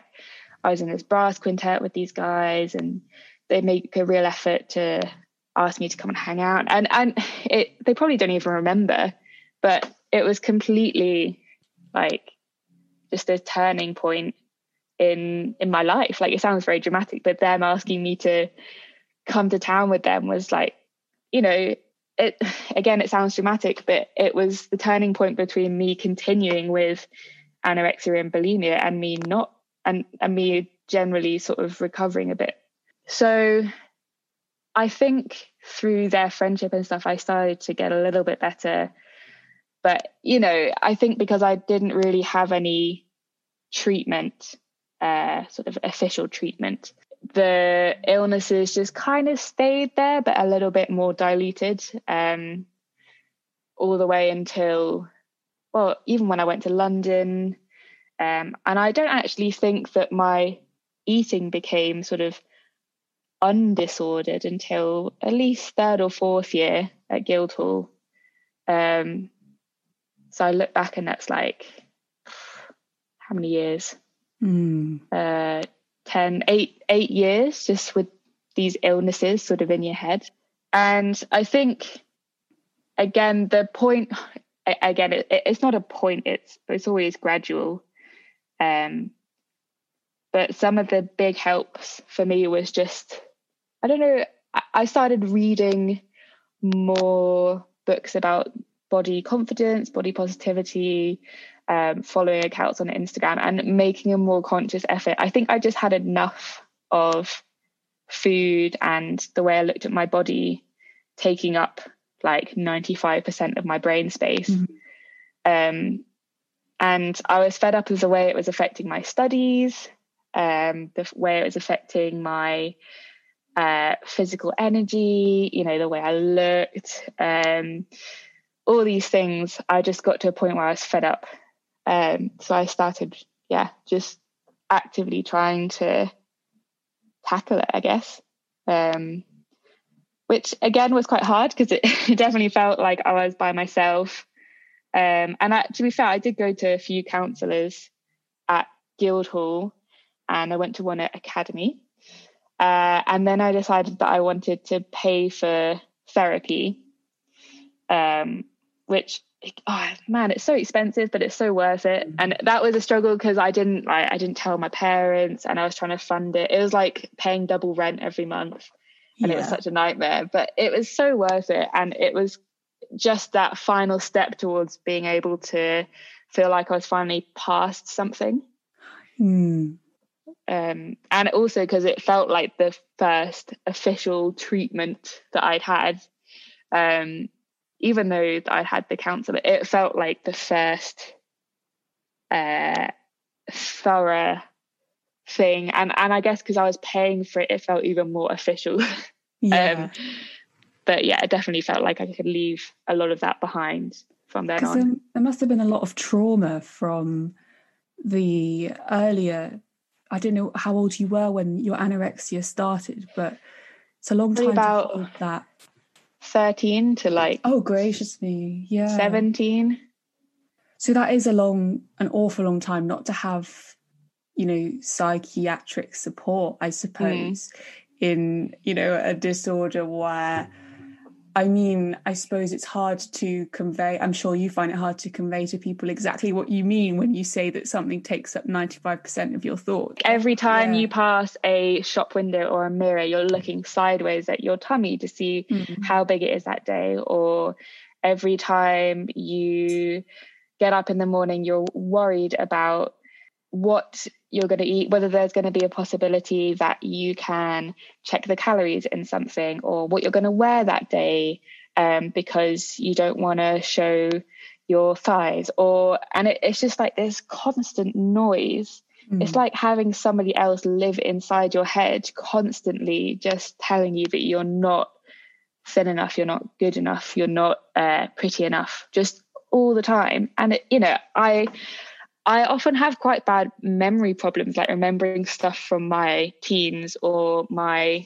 [0.64, 3.02] I was in this brass quintet with these guys, and
[3.48, 5.08] they make a real effort to
[5.56, 6.66] ask me to come and hang out.
[6.68, 7.14] And and
[7.46, 9.14] it, they probably don't even remember,
[9.62, 11.44] but it was completely
[11.94, 12.32] like
[13.12, 14.34] just a turning point
[15.00, 16.22] in in my life.
[16.22, 18.48] Like it sounds very dramatic but them asking me to
[19.26, 20.74] come to town with them was like
[21.32, 21.76] you know
[22.18, 22.38] it
[22.76, 27.08] again it sounds dramatic but it was the turning point between me continuing with
[27.66, 29.52] anorexia and bulimia and me not
[29.86, 32.56] and and me generally sort of recovering a bit.
[33.08, 33.64] So
[34.76, 38.92] i think through their friendship and stuff i started to get a little bit better.
[39.84, 43.06] But you know i think because i didn't really have any
[43.74, 44.56] treatment
[45.02, 46.94] uh, sort of official treatment.
[47.34, 52.66] The illnesses just kind of stayed there, but a little bit more diluted, um,
[53.76, 55.08] all the way until,
[55.74, 57.56] well, even when I went to London.
[58.20, 60.60] Um, and I don't actually think that my
[61.06, 62.40] eating became sort of
[63.44, 67.92] undisordered until at least third or fourth year at Guildhall.
[68.68, 69.30] Um,
[70.32, 71.66] so I look back and that's like
[73.18, 73.96] how many years?
[74.42, 75.00] Mm.
[75.12, 75.64] uh,
[76.06, 78.08] 10, eight, eight years just with
[78.56, 80.30] these illnesses sort of in your head.
[80.74, 81.88] And I think,
[82.98, 84.12] again, the point,
[84.82, 87.84] again, it, it's not a point, it's, it's always gradual.
[88.60, 89.12] Um,
[90.34, 93.20] but some of the big helps for me was just,
[93.84, 94.26] I don't know,
[94.74, 96.02] I started reading
[96.62, 98.52] more books about
[98.90, 101.22] body confidence, body positivity,
[101.68, 105.16] um, following accounts on Instagram and making a more conscious effort.
[105.18, 107.44] I think I just had enough of
[108.10, 110.64] food and the way I looked at my body
[111.18, 111.82] taking up
[112.24, 114.50] like 95% of my brain space.
[114.50, 114.74] Mm-hmm.
[115.46, 116.06] Um,
[116.80, 119.90] and I was fed up with the way it was affecting my studies,
[120.34, 122.76] um, the way it was affecting my
[123.56, 127.86] uh, physical energy, you know, the way I looked, um,
[128.66, 129.60] all these things.
[129.68, 131.26] I just got to a point where I was fed up
[131.88, 133.16] um, so I started,
[133.50, 134.20] yeah, just
[134.70, 136.12] actively trying to
[137.26, 138.22] tackle it, I guess.
[138.68, 139.24] Um,
[140.28, 144.28] which again was quite hard because it, it, definitely felt like I was by myself.
[144.94, 147.90] Um, and I, to be fair, I did go to a few counsellors
[148.50, 148.68] at
[149.00, 149.74] Guildhall
[150.28, 151.80] and I went to one at Academy.
[152.60, 156.82] Uh, and then I decided that I wanted to pay for therapy,
[157.88, 158.44] um,
[158.88, 159.22] which
[159.68, 162.16] oh man it's so expensive but it's so worth it mm-hmm.
[162.20, 165.60] and that was a struggle because i didn't like i didn't tell my parents and
[165.60, 168.70] i was trying to fund it it was like paying double rent every month
[169.20, 169.38] and yeah.
[169.38, 172.40] it was such a nightmare but it was so worth it and it was
[172.96, 175.86] just that final step towards being able to
[176.30, 178.42] feel like i was finally past something
[179.20, 179.78] mm.
[180.48, 186.02] um, and also because it felt like the first official treatment that i'd had
[186.72, 187.30] um,
[187.80, 191.14] even though I had the counsellor, it felt like the first
[192.32, 192.88] uh,
[193.52, 194.38] thorough
[195.28, 198.32] thing, and and I guess because I was paying for it, it felt even more
[198.32, 198.82] official.
[199.40, 199.84] Yeah.
[199.84, 199.92] um,
[200.86, 204.48] but yeah, it definitely felt like I could leave a lot of that behind from
[204.48, 204.82] then on.
[204.82, 207.36] Um, there must have been a lot of trauma from
[208.04, 209.60] the earlier.
[210.10, 213.38] I don't know how old you were when your anorexia started, but
[214.00, 215.46] it's a long time about, that
[216.22, 218.66] 13 to like oh gracious me.
[218.70, 218.88] Yeah.
[218.88, 219.80] 17
[220.78, 223.76] so that is a long an awful long time not to have
[224.36, 227.60] you know psychiatric support i suppose mm.
[228.00, 230.52] in you know a disorder where
[231.38, 234.00] I mean, I suppose it's hard to convey.
[234.00, 237.14] I'm sure you find it hard to convey to people exactly what you mean when
[237.14, 240.02] you say that something takes up 95% of your thought.
[240.04, 240.80] Every time yeah.
[240.80, 245.08] you pass a shop window or a mirror, you're looking sideways at your tummy to
[245.08, 245.84] see mm-hmm.
[245.84, 246.98] how big it is that day.
[246.98, 247.56] Or
[248.04, 250.06] every time you
[250.60, 252.96] get up in the morning, you're worried about
[253.52, 257.74] what you're going to eat, whether there's going to be a possibility that you can
[258.04, 261.42] check the calories in something or what you're going to wear that day
[261.78, 264.10] um, because you don't want to show
[264.68, 269.22] your thighs or and it, it's just like this constant noise mm.
[269.22, 274.44] it's like having somebody else live inside your head constantly just telling you that you're
[274.44, 274.92] not
[275.66, 280.30] thin enough you're not good enough you're not uh, pretty enough just all the time
[280.38, 281.48] and it, you know i
[282.28, 288.06] I often have quite bad memory problems, like remembering stuff from my teens or my,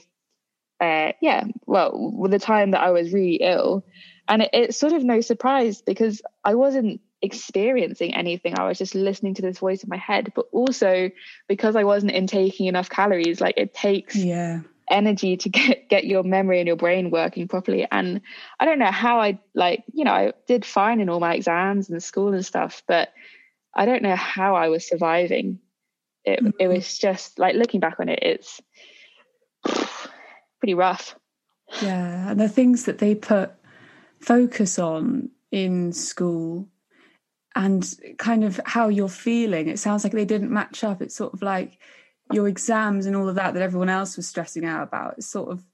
[0.80, 3.84] uh, yeah, well, the time that I was really ill.
[4.28, 8.56] And it, it's sort of no surprise because I wasn't experiencing anything.
[8.56, 11.10] I was just listening to this voice in my head, but also
[11.48, 14.60] because I wasn't intaking enough calories, like it takes yeah.
[14.88, 17.88] energy to get, get your memory and your brain working properly.
[17.90, 18.20] And
[18.60, 21.90] I don't know how I like, you know, I did fine in all my exams
[21.90, 23.12] and school and stuff, but
[23.74, 25.58] I don't know how I was surviving.
[26.24, 26.50] It mm-hmm.
[26.58, 28.60] it was just like looking back on it, it's
[30.60, 31.16] pretty rough.
[31.80, 33.52] Yeah, and the things that they put
[34.20, 36.68] focus on in school
[37.54, 39.68] and kind of how you're feeling.
[39.68, 41.02] It sounds like they didn't match up.
[41.02, 41.78] It's sort of like
[42.32, 45.14] your exams and all of that that everyone else was stressing out about.
[45.18, 45.64] It's sort of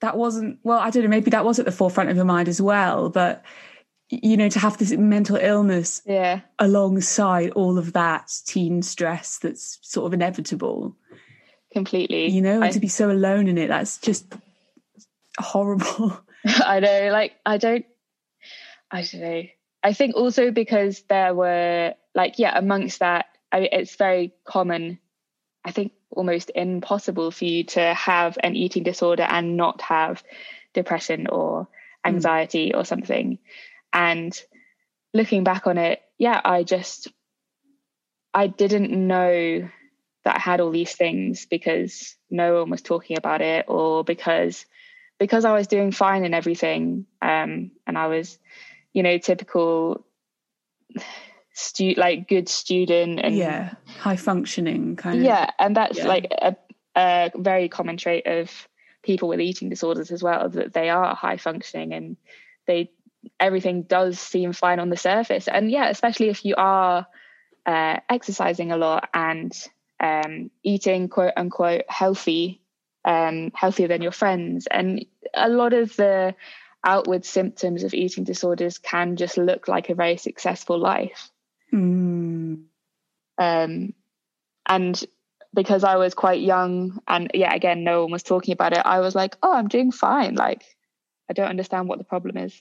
[0.00, 2.48] that wasn't well, I don't know, maybe that was at the forefront of your mind
[2.48, 3.44] as well, but
[4.12, 6.40] you know to have this mental illness yeah.
[6.58, 10.94] alongside all of that teen stress that's sort of inevitable.
[11.72, 12.28] Completely.
[12.28, 14.34] You know I, to be so alone in it that's just
[15.38, 16.20] horrible.
[16.44, 17.86] I know like i don't
[18.90, 19.42] i don't know.
[19.84, 24.98] I think also because there were like yeah amongst that I, it's very common
[25.64, 30.24] i think almost impossible for you to have an eating disorder and not have
[30.74, 31.68] depression or
[32.04, 32.08] hmm.
[32.08, 32.78] anxiety mm.
[32.78, 33.38] or something
[33.92, 34.38] and
[35.14, 37.08] looking back on it, yeah, I just,
[38.32, 39.68] I didn't know
[40.24, 44.64] that I had all these things because no one was talking about it or because
[45.18, 48.38] because I was doing fine in everything um, and I was
[48.92, 50.04] you know typical
[51.52, 56.06] stu- like good student and yeah high functioning kind of yeah and that's yeah.
[56.06, 56.56] like a,
[56.96, 58.68] a very common trait of
[59.02, 62.16] people with eating disorders as well that they are high functioning and
[62.66, 62.90] they
[63.38, 65.48] everything does seem fine on the surface.
[65.48, 67.06] And yeah, especially if you are
[67.66, 69.52] uh, exercising a lot and
[70.00, 72.60] um, eating quote unquote healthy,
[73.04, 74.66] um, healthier than your friends.
[74.70, 75.04] And
[75.34, 76.34] a lot of the
[76.84, 81.30] outward symptoms of eating disorders can just look like a very successful life.
[81.72, 82.64] Mm.
[83.38, 83.94] Um,
[84.66, 85.04] and
[85.54, 89.00] because I was quite young and yeah, again, no one was talking about it, I
[89.00, 90.34] was like, oh, I'm doing fine.
[90.34, 90.64] Like,
[91.30, 92.60] I don't understand what the problem is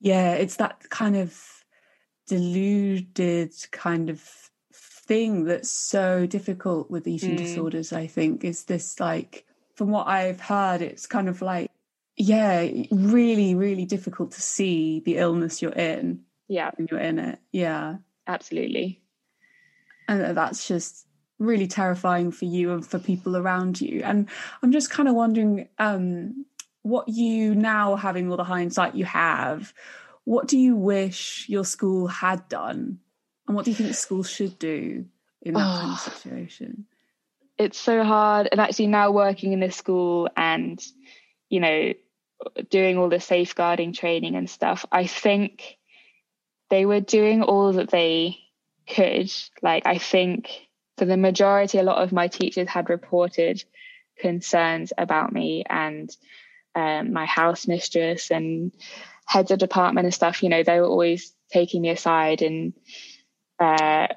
[0.00, 1.38] yeah it's that kind of
[2.26, 4.22] deluded kind of
[4.72, 7.38] thing that's so difficult with eating mm.
[7.38, 11.70] disorders i think is this like from what i've heard it's kind of like
[12.16, 16.72] yeah really really difficult to see the illness you're in yeah.
[16.74, 17.38] when you're in it.
[17.52, 17.96] Yeah.
[18.26, 19.00] Absolutely.
[20.08, 21.06] And that's just
[21.38, 24.02] really terrifying for you and for people around you.
[24.04, 24.28] And
[24.62, 26.44] i'm just kind of wondering um
[26.82, 29.72] what you now having all the hindsight you have
[30.24, 33.00] what do you wish your school had done?
[33.46, 35.06] And what do you think school should do
[35.42, 36.10] in that oh, kind of ah.
[36.12, 36.86] situation?
[37.58, 40.80] It's so hard and actually now working in this school and
[41.48, 41.94] you know
[42.68, 45.76] doing all the safeguarding training and stuff i think
[46.70, 48.38] they were doing all that they
[48.88, 49.30] could.
[49.60, 50.48] Like i think
[50.96, 53.64] for the majority a lot of my teachers had reported
[54.16, 56.16] concerns about me and
[56.74, 58.72] um, my house mistress and
[59.26, 62.72] heads of department and stuff, you know, they were always taking me aside and
[63.58, 64.08] uh,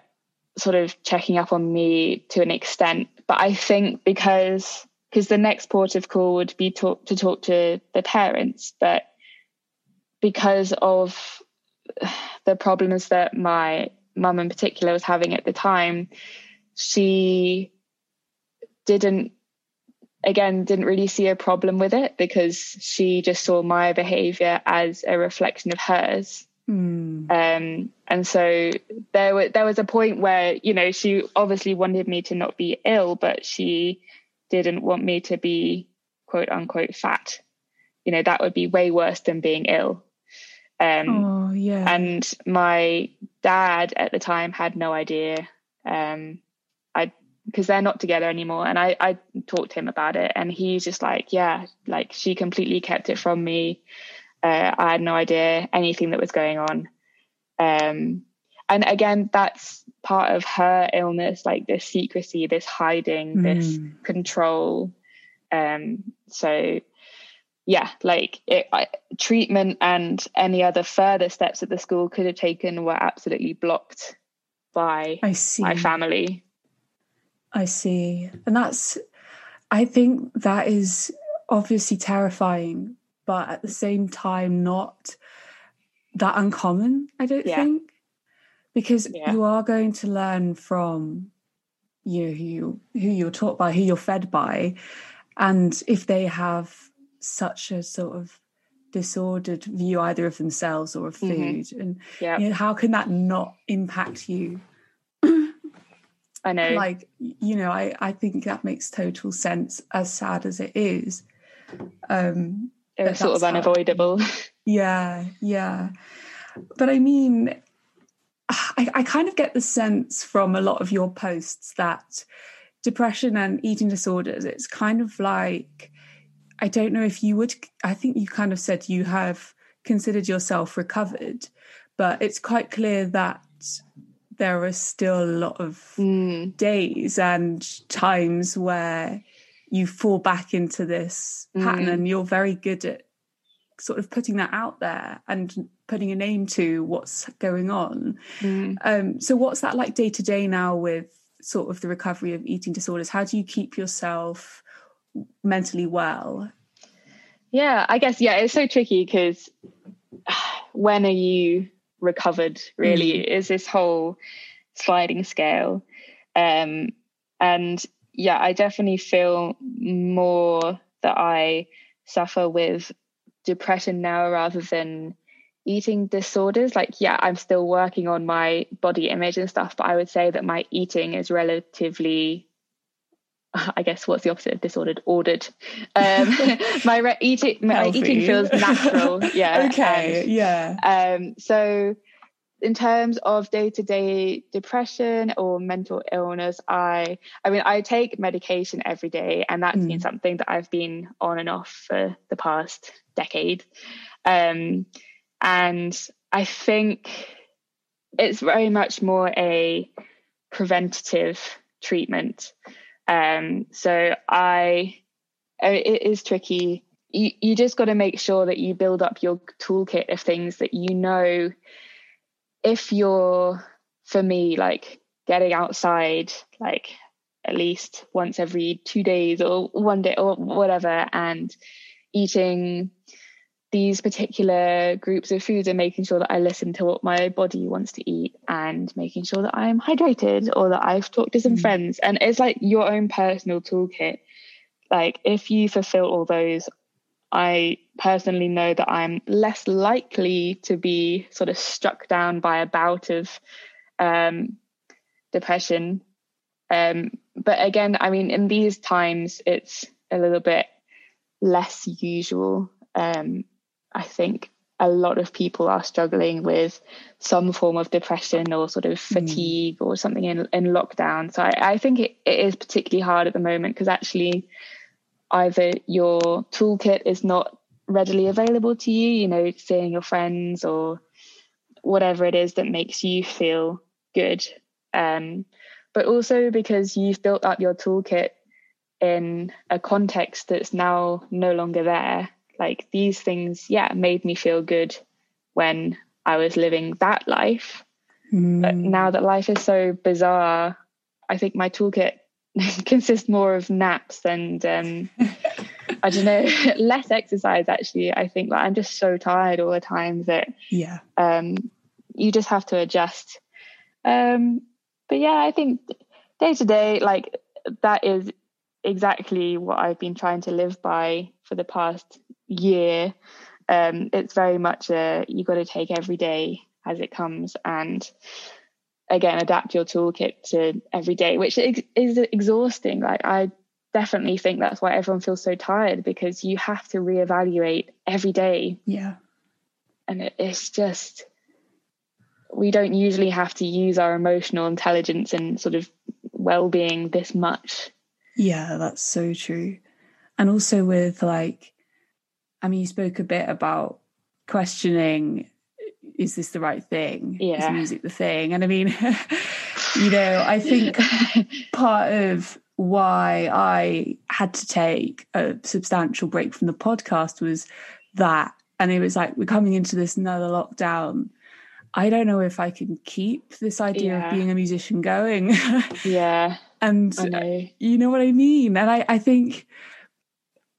[0.58, 3.08] sort of checking up on me to an extent.
[3.28, 7.44] But I think because because the next port of call would be talk, to talk
[7.44, 9.04] to the parents, but
[10.22, 11.40] because of
[12.46, 16.10] the problems that my mum in particular was having at the time,
[16.76, 17.72] she
[18.86, 19.34] didn't
[20.24, 25.04] again didn't really see a problem with it because she just saw my behavior as
[25.08, 26.46] a reflection of hers.
[26.70, 27.30] Mm.
[27.30, 28.72] um, and so
[29.12, 32.56] there was there was a point where you know she obviously wanted me to not
[32.56, 34.00] be ill but she
[34.50, 35.90] didn't want me to be
[36.26, 37.40] quote unquote fat.
[38.06, 40.04] You know that would be way worse than being ill.
[40.80, 41.94] Um, oh yeah.
[41.94, 43.10] and my
[43.42, 45.48] dad at the time had no idea
[45.86, 46.40] um,
[47.46, 50.84] because they're not together anymore and i i talked to him about it and he's
[50.84, 53.82] just like yeah like she completely kept it from me.
[54.42, 56.88] Uh, i had no idea anything that was going on.
[57.60, 58.24] Um,
[58.70, 64.04] and again that's part of her illness like this secrecy this hiding this Mm.
[64.04, 64.92] control.
[65.52, 66.80] Um, so
[67.66, 72.36] yeah like it, I, treatment and any other further steps that the school could have
[72.36, 74.18] taken were absolutely blocked
[74.74, 75.20] by
[75.60, 76.43] my family
[77.54, 78.30] I see.
[78.46, 78.98] And that's,
[79.72, 81.14] I think that is
[81.50, 85.16] obviously terrifying, but at the same time, not
[86.16, 87.56] that uncommon, I don't Yeah.
[87.56, 87.92] think.
[88.74, 89.32] Because Yeah.
[89.32, 91.30] you are going to learn from
[92.06, 94.74] you know, who you who you're taught by, who you're fed by.
[95.38, 96.90] And if they have
[97.22, 98.42] such a sort of
[98.92, 101.80] disordered view either of themselves or of food, Mhm.
[101.80, 104.60] and yeah you know, how can that not impact you
[106.44, 106.72] i know.
[106.72, 111.24] Like you know i i think that makes total sense as sad as it is
[112.10, 114.20] um it was sort of that's how- unavoidable.
[114.66, 115.90] Yeah yeah.
[116.78, 117.56] But i mean
[118.50, 122.26] I, I kind of get the sense from a lot of your posts that
[122.84, 125.90] depression and eating disorders it's kind of like
[126.60, 129.54] i don't know if you would i think you kind of said you have
[129.86, 131.48] considered yourself recovered
[131.98, 133.42] but it's quite clear that
[134.38, 139.24] there are still a lot of Mm, days and times where
[139.70, 141.94] you fall back into this pattern Mm.
[141.94, 143.04] and you're very good at
[143.80, 148.78] sort of putting that out there and putting a name to what's going on mm.
[148.86, 151.08] um, so what's that like day to day now with
[151.42, 154.64] sort of the recovery of eating disorders how do you keep yourself
[155.44, 156.50] mentally well
[157.52, 159.50] yeah i guess yeah it's so tricky because
[160.74, 161.68] when are you
[162.04, 163.22] recovered really.
[163.22, 164.18] Is this whole
[164.76, 165.84] sliding scale.
[166.36, 166.90] Um
[167.40, 171.68] and yeah i definitely feel more that i
[172.06, 172.92] suffer with
[173.44, 175.16] depression now rather than
[175.66, 176.76] eating disorders.
[176.76, 180.30] Like yeah i'm still working on my body image and stuff but i would say
[180.32, 182.48] that my eating is relatively
[183.78, 185.02] I guess what's the opposite of disordered?
[185.06, 185.48] Ordered.
[185.96, 186.36] Um,
[186.86, 188.00] my re- eating, my Healthy.
[188.00, 189.24] eating feels natural.
[189.24, 189.66] Yeah.
[189.72, 191.96] okay and, yeah um, so,
[192.62, 198.18] in terms of day to day depression or mental illness, I, I mean, I take
[198.18, 200.02] medication every day, and that's been Mm.
[200.02, 203.66] something that I've been on and off for the past decade.
[204.24, 204.86] Um,
[205.42, 207.10] and I think
[208.18, 209.90] it's very much more a
[210.52, 211.40] preventative
[211.82, 212.54] treatment.
[213.08, 215.00] Um, so I,
[215.62, 216.84] I it is tricky.
[217.10, 220.58] You, you just got to make sure that you build up your toolkit of things
[220.58, 221.52] that you know.
[222.64, 223.64] If you're,
[224.06, 226.90] for me, like getting outside, like
[227.46, 231.56] at least once every two days or one day or whatever, and
[232.14, 232.92] eating
[233.74, 237.68] these particular groups of foods and making sure that I listen to what my body
[237.68, 241.56] wants to eat and making sure that I'm hydrated or that I've talked to some
[241.58, 241.62] Mm.
[241.62, 241.98] friends.
[241.98, 244.20] And it's like your own personal toolkit.
[244.92, 246.70] Like if you fulfill all those,
[247.32, 252.68] I personally know that I'm less likely to be sort of struck down by a
[252.68, 253.40] bout of
[253.98, 254.58] um,
[255.32, 256.04] depression.
[256.70, 260.68] Um, but again, I mean, in these times, it's a little bit
[261.42, 262.70] less usual.
[262.94, 263.46] Um,
[263.94, 266.82] I think a lot of people are struggling with
[267.20, 271.34] some form of depression or sort of fatigue or something in, in lockdown.
[271.34, 274.50] So I, I think it, it is particularly hard at the moment because actually
[275.32, 276.20] either your
[276.52, 281.02] toolkit is not readily available to you, you know, seeing your friends or
[281.82, 283.82] whatever it is that makes you feel
[284.16, 284.46] good.
[284.94, 285.46] Um,
[285.94, 288.30] but also because you've built up your toolkit
[289.00, 292.30] in a context that's now no longer there.
[292.60, 294.96] Like these things, yeah, made me feel good
[295.54, 297.84] when I was living that life.
[298.34, 298.84] But Mm.
[298.86, 300.78] now that life is so bizarre,
[301.30, 302.20] I think my toolkit
[302.86, 305.10] consists more of naps and um,
[306.04, 306.46] I don't know,
[306.78, 307.68] less exercise.
[307.68, 311.72] Actually, I think like I'm just so tired all the time that yeah um,
[312.16, 313.40] you just have to adjust.
[314.06, 314.62] Um,
[315.10, 315.82] but yeah, I think
[316.40, 317.36] day to day, like
[317.82, 318.32] that is
[318.84, 323.14] exactly what I've been trying to live by for the past year.
[323.70, 328.10] Um, it's very much a you got to take every day as it comes and
[329.10, 333.00] again adapt your toolkit to every day, which is, exhausting.
[333.00, 333.52] Like I
[333.94, 338.80] definitely think that's why everyone feels so tired because you have to reevaluate every day.
[338.86, 339.16] Yeah.
[340.08, 341.26] And it, it's just,
[342.52, 345.90] we don't usually have to use our emotional intelligence and sort of
[346.32, 347.92] well being this much.
[348.36, 349.78] Yeah, that's so true.
[350.38, 351.73] And also with like,
[352.64, 354.00] I mean, you spoke a bit about
[354.48, 355.50] questioning
[356.18, 357.38] is this the right thing?
[357.40, 357.68] Yeah.
[357.68, 358.54] Is music the thing?
[358.54, 358.88] And I mean,
[359.96, 360.98] you know, I think
[361.74, 367.68] part of why I had to take a substantial break from the podcast was
[368.16, 368.54] that.
[368.80, 371.30] And it was like, we're coming into this another lockdown.
[371.94, 374.28] I don't know if I can keep this idea yeah.
[374.28, 375.56] of being a musician going.
[376.04, 376.58] yeah.
[376.82, 377.68] and know.
[377.80, 378.76] you know what I mean?
[378.78, 379.68] And I, I think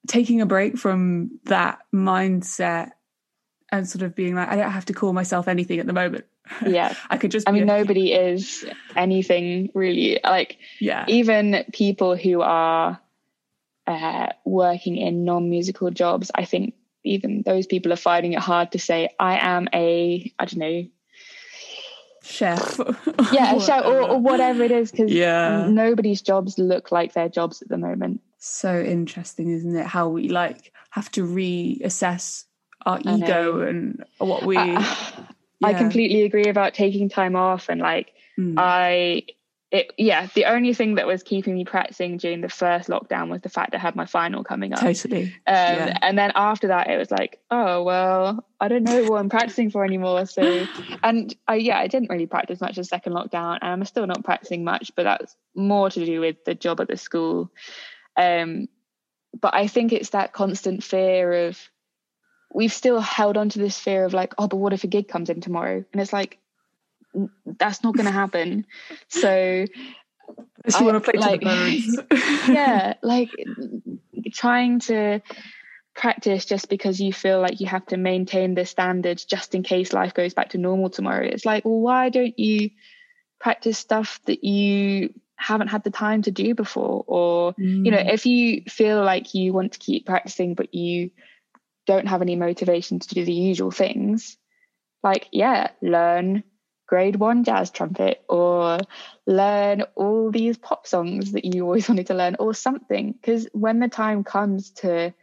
[0.06, 2.90] taking a break from that mindset
[3.72, 6.24] and sort of being like, I don't have to call myself anything at the moment.
[6.66, 6.94] Yeah.
[7.08, 10.20] I could just I mean, nobody is anything really.
[10.22, 11.06] Like, yeah.
[11.08, 13.00] Even people who are
[13.86, 18.72] uh, working in non musical jobs, I think even those people are finding it hard
[18.72, 20.86] to say, I am a, I don't know,
[22.22, 22.78] chef.
[23.32, 25.66] yeah, a chef or, or whatever it is, because yeah.
[25.68, 28.20] nobody's jobs look like their jobs at the moment.
[28.46, 29.86] So interesting, isn't it?
[29.86, 32.44] How we like have to reassess
[32.84, 34.58] our ego and what we.
[34.58, 35.26] Uh, yeah.
[35.62, 38.56] I completely agree about taking time off and like mm.
[38.58, 39.22] I
[39.70, 43.40] it yeah, the only thing that was keeping me practicing during the first lockdown was
[43.40, 44.80] the fact I had my final coming up.
[44.80, 45.22] Totally.
[45.22, 45.98] Um, yeah.
[46.02, 49.70] and then after that it was like, oh well, I don't know what I'm practicing
[49.70, 50.26] for anymore.
[50.26, 50.66] So
[51.02, 54.22] and I yeah, I didn't really practice much the second lockdown and I'm still not
[54.22, 57.50] practicing much, but that's more to do with the job at the school.
[58.16, 58.68] Um
[59.40, 61.58] but I think it's that constant fear of
[62.54, 65.08] we've still held on to this fear of like, oh, but what if a gig
[65.08, 65.84] comes in tomorrow?
[65.92, 66.38] And it's like,
[67.44, 68.66] that's not going to happen.
[69.08, 69.66] So,
[70.74, 72.48] I want to play like, to the birds.
[72.48, 73.28] yeah, like
[74.32, 75.20] trying to
[75.94, 79.92] practice just because you feel like you have to maintain the standards just in case
[79.92, 81.26] life goes back to normal tomorrow.
[81.26, 82.70] It's like, well, why don't you
[83.38, 87.04] practice stuff that you haven't had the time to do before?
[87.06, 87.84] Or, mm.
[87.84, 88.12] you know, mm.
[88.12, 91.10] if you feel like you want to keep practicing, but you
[91.86, 94.36] don't have any motivation to do the usual things,
[95.02, 96.44] like, yeah, learn
[96.86, 98.78] grade one jazz trumpet or
[99.26, 103.12] learn all these pop songs that you always wanted to learn or something.
[103.12, 105.14] Because when the time comes to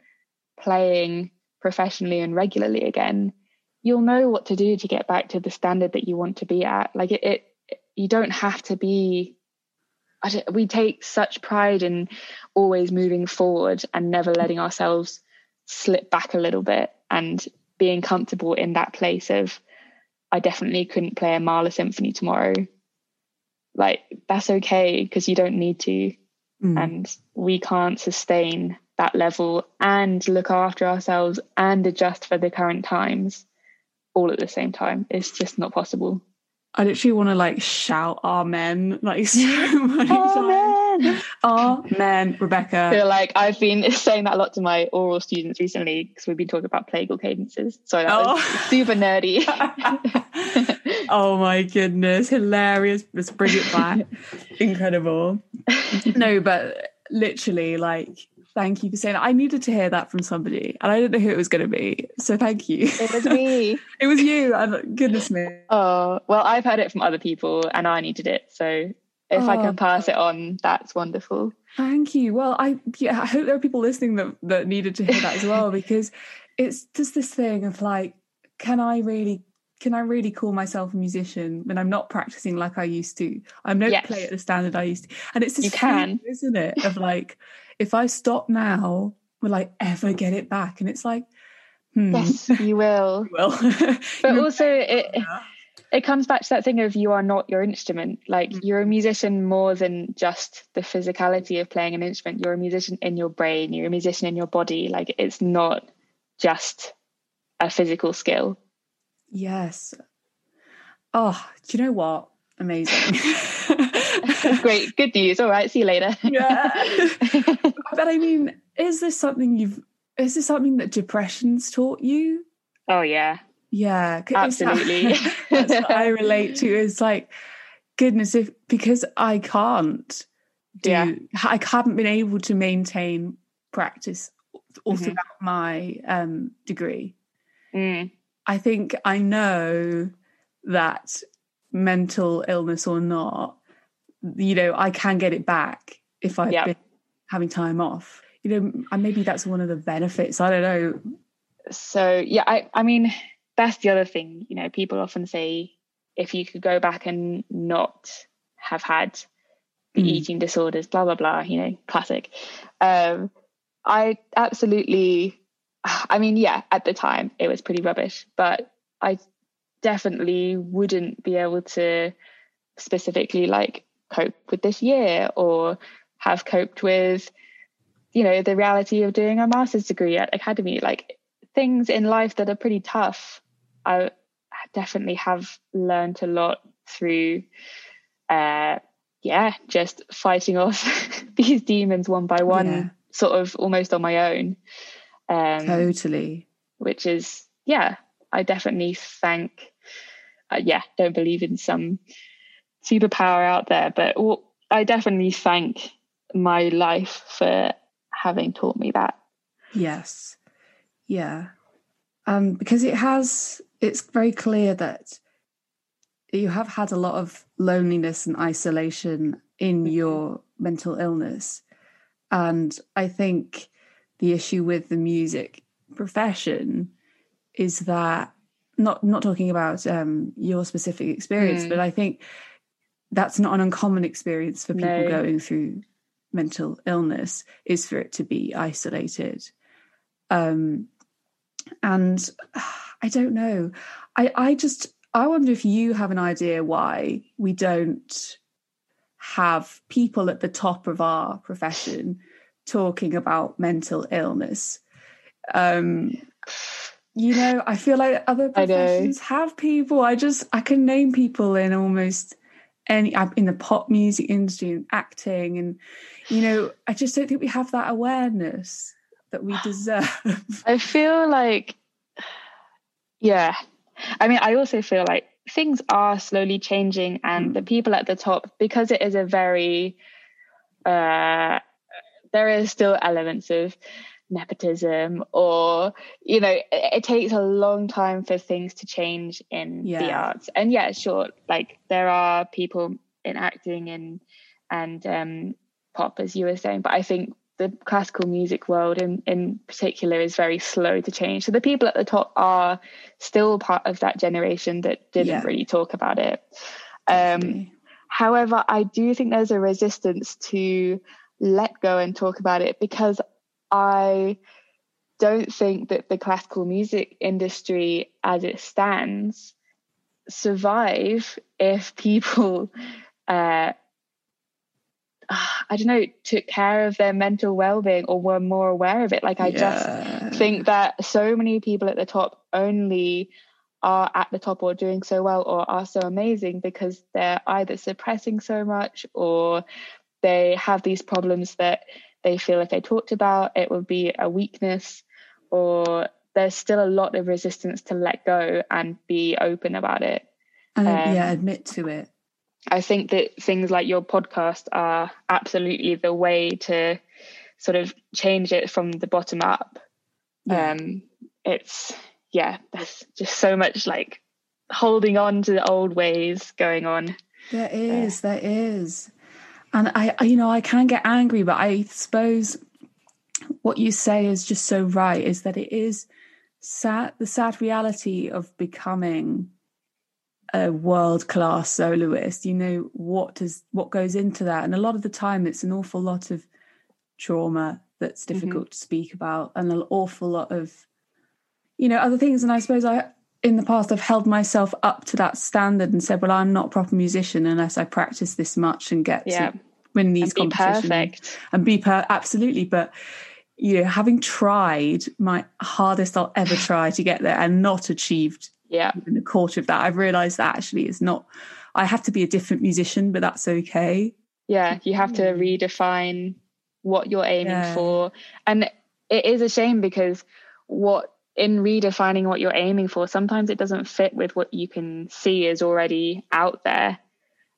[0.59, 1.31] playing
[1.61, 3.33] professionally and regularly again,
[3.83, 6.45] you'll know what to do to get back to the standard that you want to
[6.45, 6.91] be at.
[6.95, 7.43] Like it, it
[7.95, 9.37] you don't have to be.
[10.51, 12.09] We take such pride in
[12.53, 15.21] always moving forward and never letting ourselves
[15.65, 17.43] slip back a little bit and
[17.77, 19.59] being comfortable in that place of
[20.31, 22.53] I definitely couldn't play a Mahler symphony tomorrow.
[23.75, 26.13] Like that's okay because you don't need to.
[26.63, 26.83] Mm.
[26.83, 32.85] And we can't sustain that level and look after ourselves and adjust for the current
[32.85, 33.45] times
[34.13, 35.07] all at the same time.
[35.09, 36.21] It's just not possible.
[36.73, 39.39] I literally want to like shout amen like so
[39.87, 41.21] many amen.
[41.43, 41.91] times.
[41.91, 42.77] Amen, Rebecca.
[42.77, 46.27] I feel like I've been saying that a lot to my aural students recently because
[46.27, 47.77] we've been talking about plagal cadences.
[47.83, 48.33] So that oh.
[48.35, 49.43] was super nerdy.
[51.09, 53.03] oh my goodness, hilarious.
[53.13, 54.07] Let's bring it back.
[54.59, 55.41] Incredible.
[56.15, 59.23] no, but literally like Thank you for saying that.
[59.23, 61.61] I needed to hear that from somebody, and I didn't know who it was going
[61.61, 62.09] to be.
[62.19, 62.87] So thank you.
[62.87, 63.79] It was me.
[63.99, 64.51] it was you.
[64.95, 65.47] goodness me.
[65.69, 68.47] Oh well, I've heard it from other people, and I needed it.
[68.49, 68.65] So
[69.31, 69.73] if oh, I can oh.
[69.73, 71.53] pass it on, that's wonderful.
[71.77, 72.33] Thank you.
[72.33, 75.37] Well, I yeah, I hope there are people listening that that needed to hear that
[75.37, 76.11] as well, because
[76.57, 78.15] it's just this thing of like,
[78.59, 79.43] can I really
[79.81, 83.41] can I really call myself a musician when I'm not practicing like I used to?
[83.65, 84.05] I'm no yes.
[84.05, 85.15] play at the standard I used to.
[85.33, 86.85] And it's this you can, thing, isn't it?
[86.85, 87.39] Of like,
[87.81, 90.81] if I stop now, will I ever get it back?
[90.81, 91.25] And it's like,
[91.93, 92.13] hmm.
[92.13, 93.25] yes, you will.
[93.31, 93.57] you will.
[94.21, 95.15] but also, it
[95.91, 98.19] it comes back to that thing of you are not your instrument.
[98.27, 98.59] Like mm.
[98.63, 102.41] you're a musician more than just the physicality of playing an instrument.
[102.43, 103.73] You're a musician in your brain.
[103.73, 104.87] You're a musician in your body.
[104.87, 105.89] Like it's not
[106.39, 106.93] just
[107.59, 108.57] a physical skill.
[109.29, 109.93] Yes.
[111.13, 112.29] Oh, do you know what?
[112.57, 113.17] Amazing.
[114.61, 114.95] Great.
[114.95, 115.39] Good news.
[115.39, 115.69] All right.
[115.69, 116.15] See you later.
[116.23, 116.69] yeah.
[117.95, 119.79] But I mean, is this something you've,
[120.17, 122.45] is this something that depression's taught you?
[122.87, 123.39] Oh, yeah.
[123.69, 124.23] Yeah.
[124.33, 125.13] Absolutely.
[125.49, 127.29] that's what I relate to is like,
[127.97, 130.25] goodness, if, because I can't
[130.81, 131.11] do yeah.
[131.43, 133.37] I haven't been able to maintain
[133.71, 134.31] practice
[134.83, 135.03] all mm-hmm.
[135.03, 137.15] throughout my um, degree.
[137.73, 138.11] Mm.
[138.47, 140.09] I think I know
[140.63, 141.21] that
[141.71, 143.57] mental illness or not,
[144.35, 146.65] you know, I can get it back if I've yep.
[146.65, 146.75] been
[147.31, 148.21] having time off.
[148.43, 150.41] You know, and maybe that's one of the benefits.
[150.41, 150.99] I don't know.
[151.71, 153.13] So yeah, I I mean
[153.55, 154.45] that's the other thing.
[154.49, 155.71] You know, people often say
[156.17, 158.11] if you could go back and not
[158.57, 159.19] have had
[159.93, 160.07] the mm.
[160.07, 161.41] eating disorders, blah blah blah.
[161.41, 162.29] You know, classic.
[162.81, 163.31] Um,
[163.85, 165.39] I absolutely.
[165.83, 168.71] I mean, yeah, at the time it was pretty rubbish, but
[169.01, 169.17] I
[169.81, 172.11] definitely wouldn't be able to
[172.77, 175.77] specifically like cope with this year or
[176.21, 177.31] have coped with
[178.13, 180.79] you know the reality of doing a master's degree at academy.
[180.79, 181.17] Like
[181.53, 183.41] things in life that are pretty tough
[183.85, 184.09] i
[184.73, 187.43] definitely have learned a lot through
[188.29, 188.77] uh
[189.21, 192.89] yeah just fighting off these demons one by one yeah.
[193.11, 194.55] sort of almost on my own.
[195.29, 196.47] Um totally.
[196.77, 197.95] which is yeah
[198.31, 199.51] i definitely thank
[200.49, 201.99] uh, yeah don't believe in some
[202.89, 204.15] superpower out there but
[204.69, 205.91] i definitely thank
[206.33, 207.71] my life for
[208.13, 209.17] having taught me that.
[209.73, 210.37] Yes.
[211.07, 211.49] Yeah.
[212.27, 215.19] Um, because it has, it's very clear that
[216.31, 219.93] you have had a lot of loneliness and isolation in mm-hmm.
[219.93, 221.63] your mental illness.
[222.31, 223.67] And I think
[224.19, 225.63] the issue with the music
[225.95, 226.91] profession
[227.55, 228.33] is that
[228.77, 231.69] not not talking about um, your specific experience, mm.
[231.69, 232.21] but I think
[233.11, 235.09] that's not an uncommon experience for people no.
[235.09, 235.81] going through
[236.33, 239.43] mental illness is for it to be isolated.
[240.29, 240.87] Um,
[241.83, 242.29] and
[243.03, 243.71] I don't know.
[244.15, 248.37] I, I just I wonder if you have an idea why we don't
[249.17, 252.19] have people at the top of our profession
[252.65, 254.79] talking about mental illness.
[255.53, 256.17] Um,
[257.13, 260.01] you know, I feel like other professions have people.
[260.01, 262.35] I just I can name people in almost
[262.87, 265.77] any in the pop music industry and acting and
[266.31, 268.93] you know i just don't think we have that awareness
[269.31, 270.21] that we deserve
[270.65, 271.75] i feel like
[273.19, 273.53] yeah
[274.19, 277.53] i mean i also feel like things are slowly changing and mm.
[277.53, 279.97] the people at the top because it is a very
[280.85, 281.59] uh
[282.31, 283.75] there is still elements of
[284.29, 289.85] nepotism or you know it, it, takes a long time for things to change in
[289.85, 289.99] yeah.
[289.99, 294.21] the arts and yeah sure like there are people in acting and
[294.71, 295.53] and um
[295.93, 300.19] pop as you were saying but i think the classical music world in in particular
[300.19, 301.45] is very slow to change.
[301.45, 302.79] So the people at the top are
[303.19, 305.43] still part of that generation that didn't yeah.
[305.43, 306.41] really talk about it.
[307.05, 307.69] Um
[308.07, 310.99] however i do think there's a resistance to
[311.41, 313.19] let go and talk about it because
[313.71, 314.37] I
[315.19, 319.53] don't think that the classical music industry as it stands
[320.29, 322.71] survive if people
[323.27, 323.73] uh,
[325.69, 329.23] I don't know, took care of their mental well-being or were more aware of it.
[329.23, 329.59] Like I yeah.
[330.27, 333.29] just think that so many people at the top only
[333.83, 337.77] are at the top or doing so well or are so amazing because they're either
[337.77, 339.63] suppressing so much or
[340.21, 341.85] they have these problems that
[342.23, 345.01] they feel if they talked about it would be a weakness
[345.49, 350.27] or there's still a lot of resistance to let go and be open about it
[350.75, 352.07] and um, yeah admit to it
[352.69, 356.99] i think that things like your podcast are absolutely the way to
[357.57, 359.77] sort of change it from the bottom up.
[360.45, 360.71] Yeah.
[360.71, 361.03] um
[361.45, 361.93] it's
[362.31, 364.19] yeah there's just so much like
[364.71, 367.15] holding on to the old ways going on.
[367.51, 369.11] There is uh, there is.
[369.73, 372.57] And I, you know, I can get angry, but I suppose
[373.61, 376.07] what you say is just so right is that it is
[376.59, 379.49] sad, the sad reality of becoming
[380.53, 382.45] a world class soloist.
[382.45, 384.63] You know, what does, what goes into that?
[384.63, 386.45] And a lot of the time it's an awful lot of
[387.17, 388.33] trauma that's mm-hmm.
[388.33, 388.71] difficult mm-hmm.
[388.71, 390.73] to speak about and an awful lot of,
[391.77, 392.43] you know, other things.
[392.43, 393.05] And I suppose I,
[393.43, 396.67] in the past I've held myself up to that standard and said, well, I'm not
[396.67, 399.51] a proper musician unless I practice this much and get yeah.
[399.51, 399.59] to
[399.93, 401.39] win these and competitions perfect.
[401.51, 402.65] and be per absolutely.
[402.65, 402.93] But
[403.57, 408.49] you know, having tried my hardest I'll ever try to get there and not achieved
[408.71, 411.25] yeah in the quarter of that, I've realized that actually is not
[411.75, 414.13] I have to be a different musician, but that's okay.
[414.47, 416.35] Yeah, you have to redefine
[416.81, 417.73] what you're aiming yeah.
[417.73, 418.11] for.
[418.45, 418.69] And
[419.09, 420.25] it is a shame because
[420.67, 425.07] what in redefining what you're aiming for, sometimes it doesn't fit with what you can
[425.09, 426.99] see is already out there.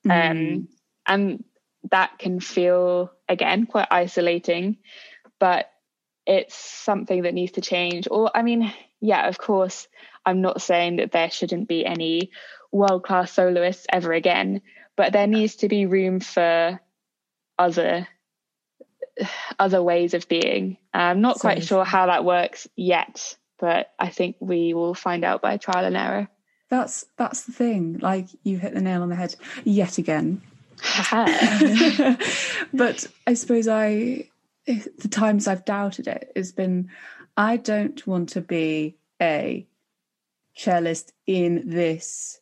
[0.06, 0.30] Mm.
[0.30, 0.68] Um,
[1.06, 1.44] and
[1.90, 4.78] that can feel again quite isolating
[5.38, 5.70] but
[6.26, 9.88] it's something that needs to change or i mean yeah of course
[10.26, 12.30] i'm not saying that there shouldn't be any
[12.72, 14.60] world class soloists ever again
[14.96, 16.80] but there needs to be room for
[17.58, 18.06] other
[19.60, 20.76] other ways of being.
[20.92, 25.40] I'm not quite sure how that works yet but i think we will find out
[25.40, 26.28] by trial and error.
[26.68, 27.98] That's that's the thing.
[27.98, 30.42] Like you hit the nail on the head yet again.
[32.72, 34.28] But I suppose I,
[34.66, 36.90] the times I've doubted it has been,
[37.36, 39.66] I don't want to be a
[40.54, 42.40] cellist in this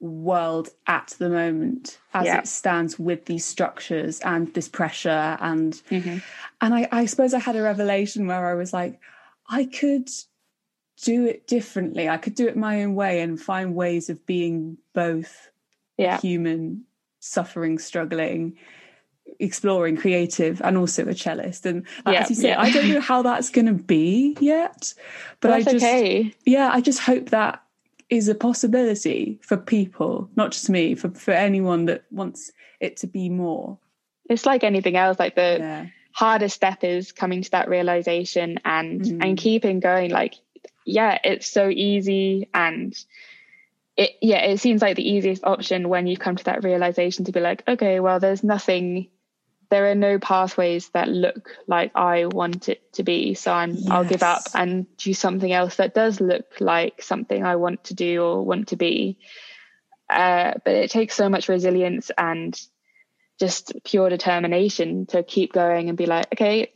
[0.00, 2.38] world at the moment as yeah.
[2.38, 6.18] it stands with these structures and this pressure and mm-hmm.
[6.62, 8.98] and I, I suppose I had a revelation where I was like,
[9.48, 10.08] I could
[11.02, 12.08] do it differently.
[12.08, 15.50] I could do it my own way and find ways of being both
[15.96, 16.18] yeah.
[16.18, 16.84] human
[17.20, 18.56] suffering, struggling,
[19.40, 21.66] exploring, creative, and also a cellist.
[21.66, 22.60] And yeah, as you say, yeah.
[22.60, 24.94] I don't know how that's going to be yet,
[25.40, 26.34] but I just, okay.
[26.44, 27.62] yeah, I just hope that
[28.08, 33.06] is a possibility for people, not just me, for for anyone that wants it to
[33.06, 33.78] be more.
[34.28, 35.56] It's like anything else, like the.
[35.58, 35.86] Yeah.
[36.12, 39.24] hardest step is coming to that realization and mm.
[39.24, 40.34] and keeping going like
[40.84, 42.98] yeah it's so easy and
[43.96, 47.32] it yeah it seems like the easiest option when you've come to that realization to
[47.32, 49.06] be like okay well there's nothing
[49.70, 53.34] there are no pathways that look like I want it to be.
[53.34, 53.88] So I'm yes.
[53.88, 57.94] I'll give up and do something else that does look like something I want to
[57.94, 59.18] do or want to be.
[60.08, 62.60] Uh, but it takes so much resilience and
[63.38, 66.72] just pure determination to keep going and be like, okay,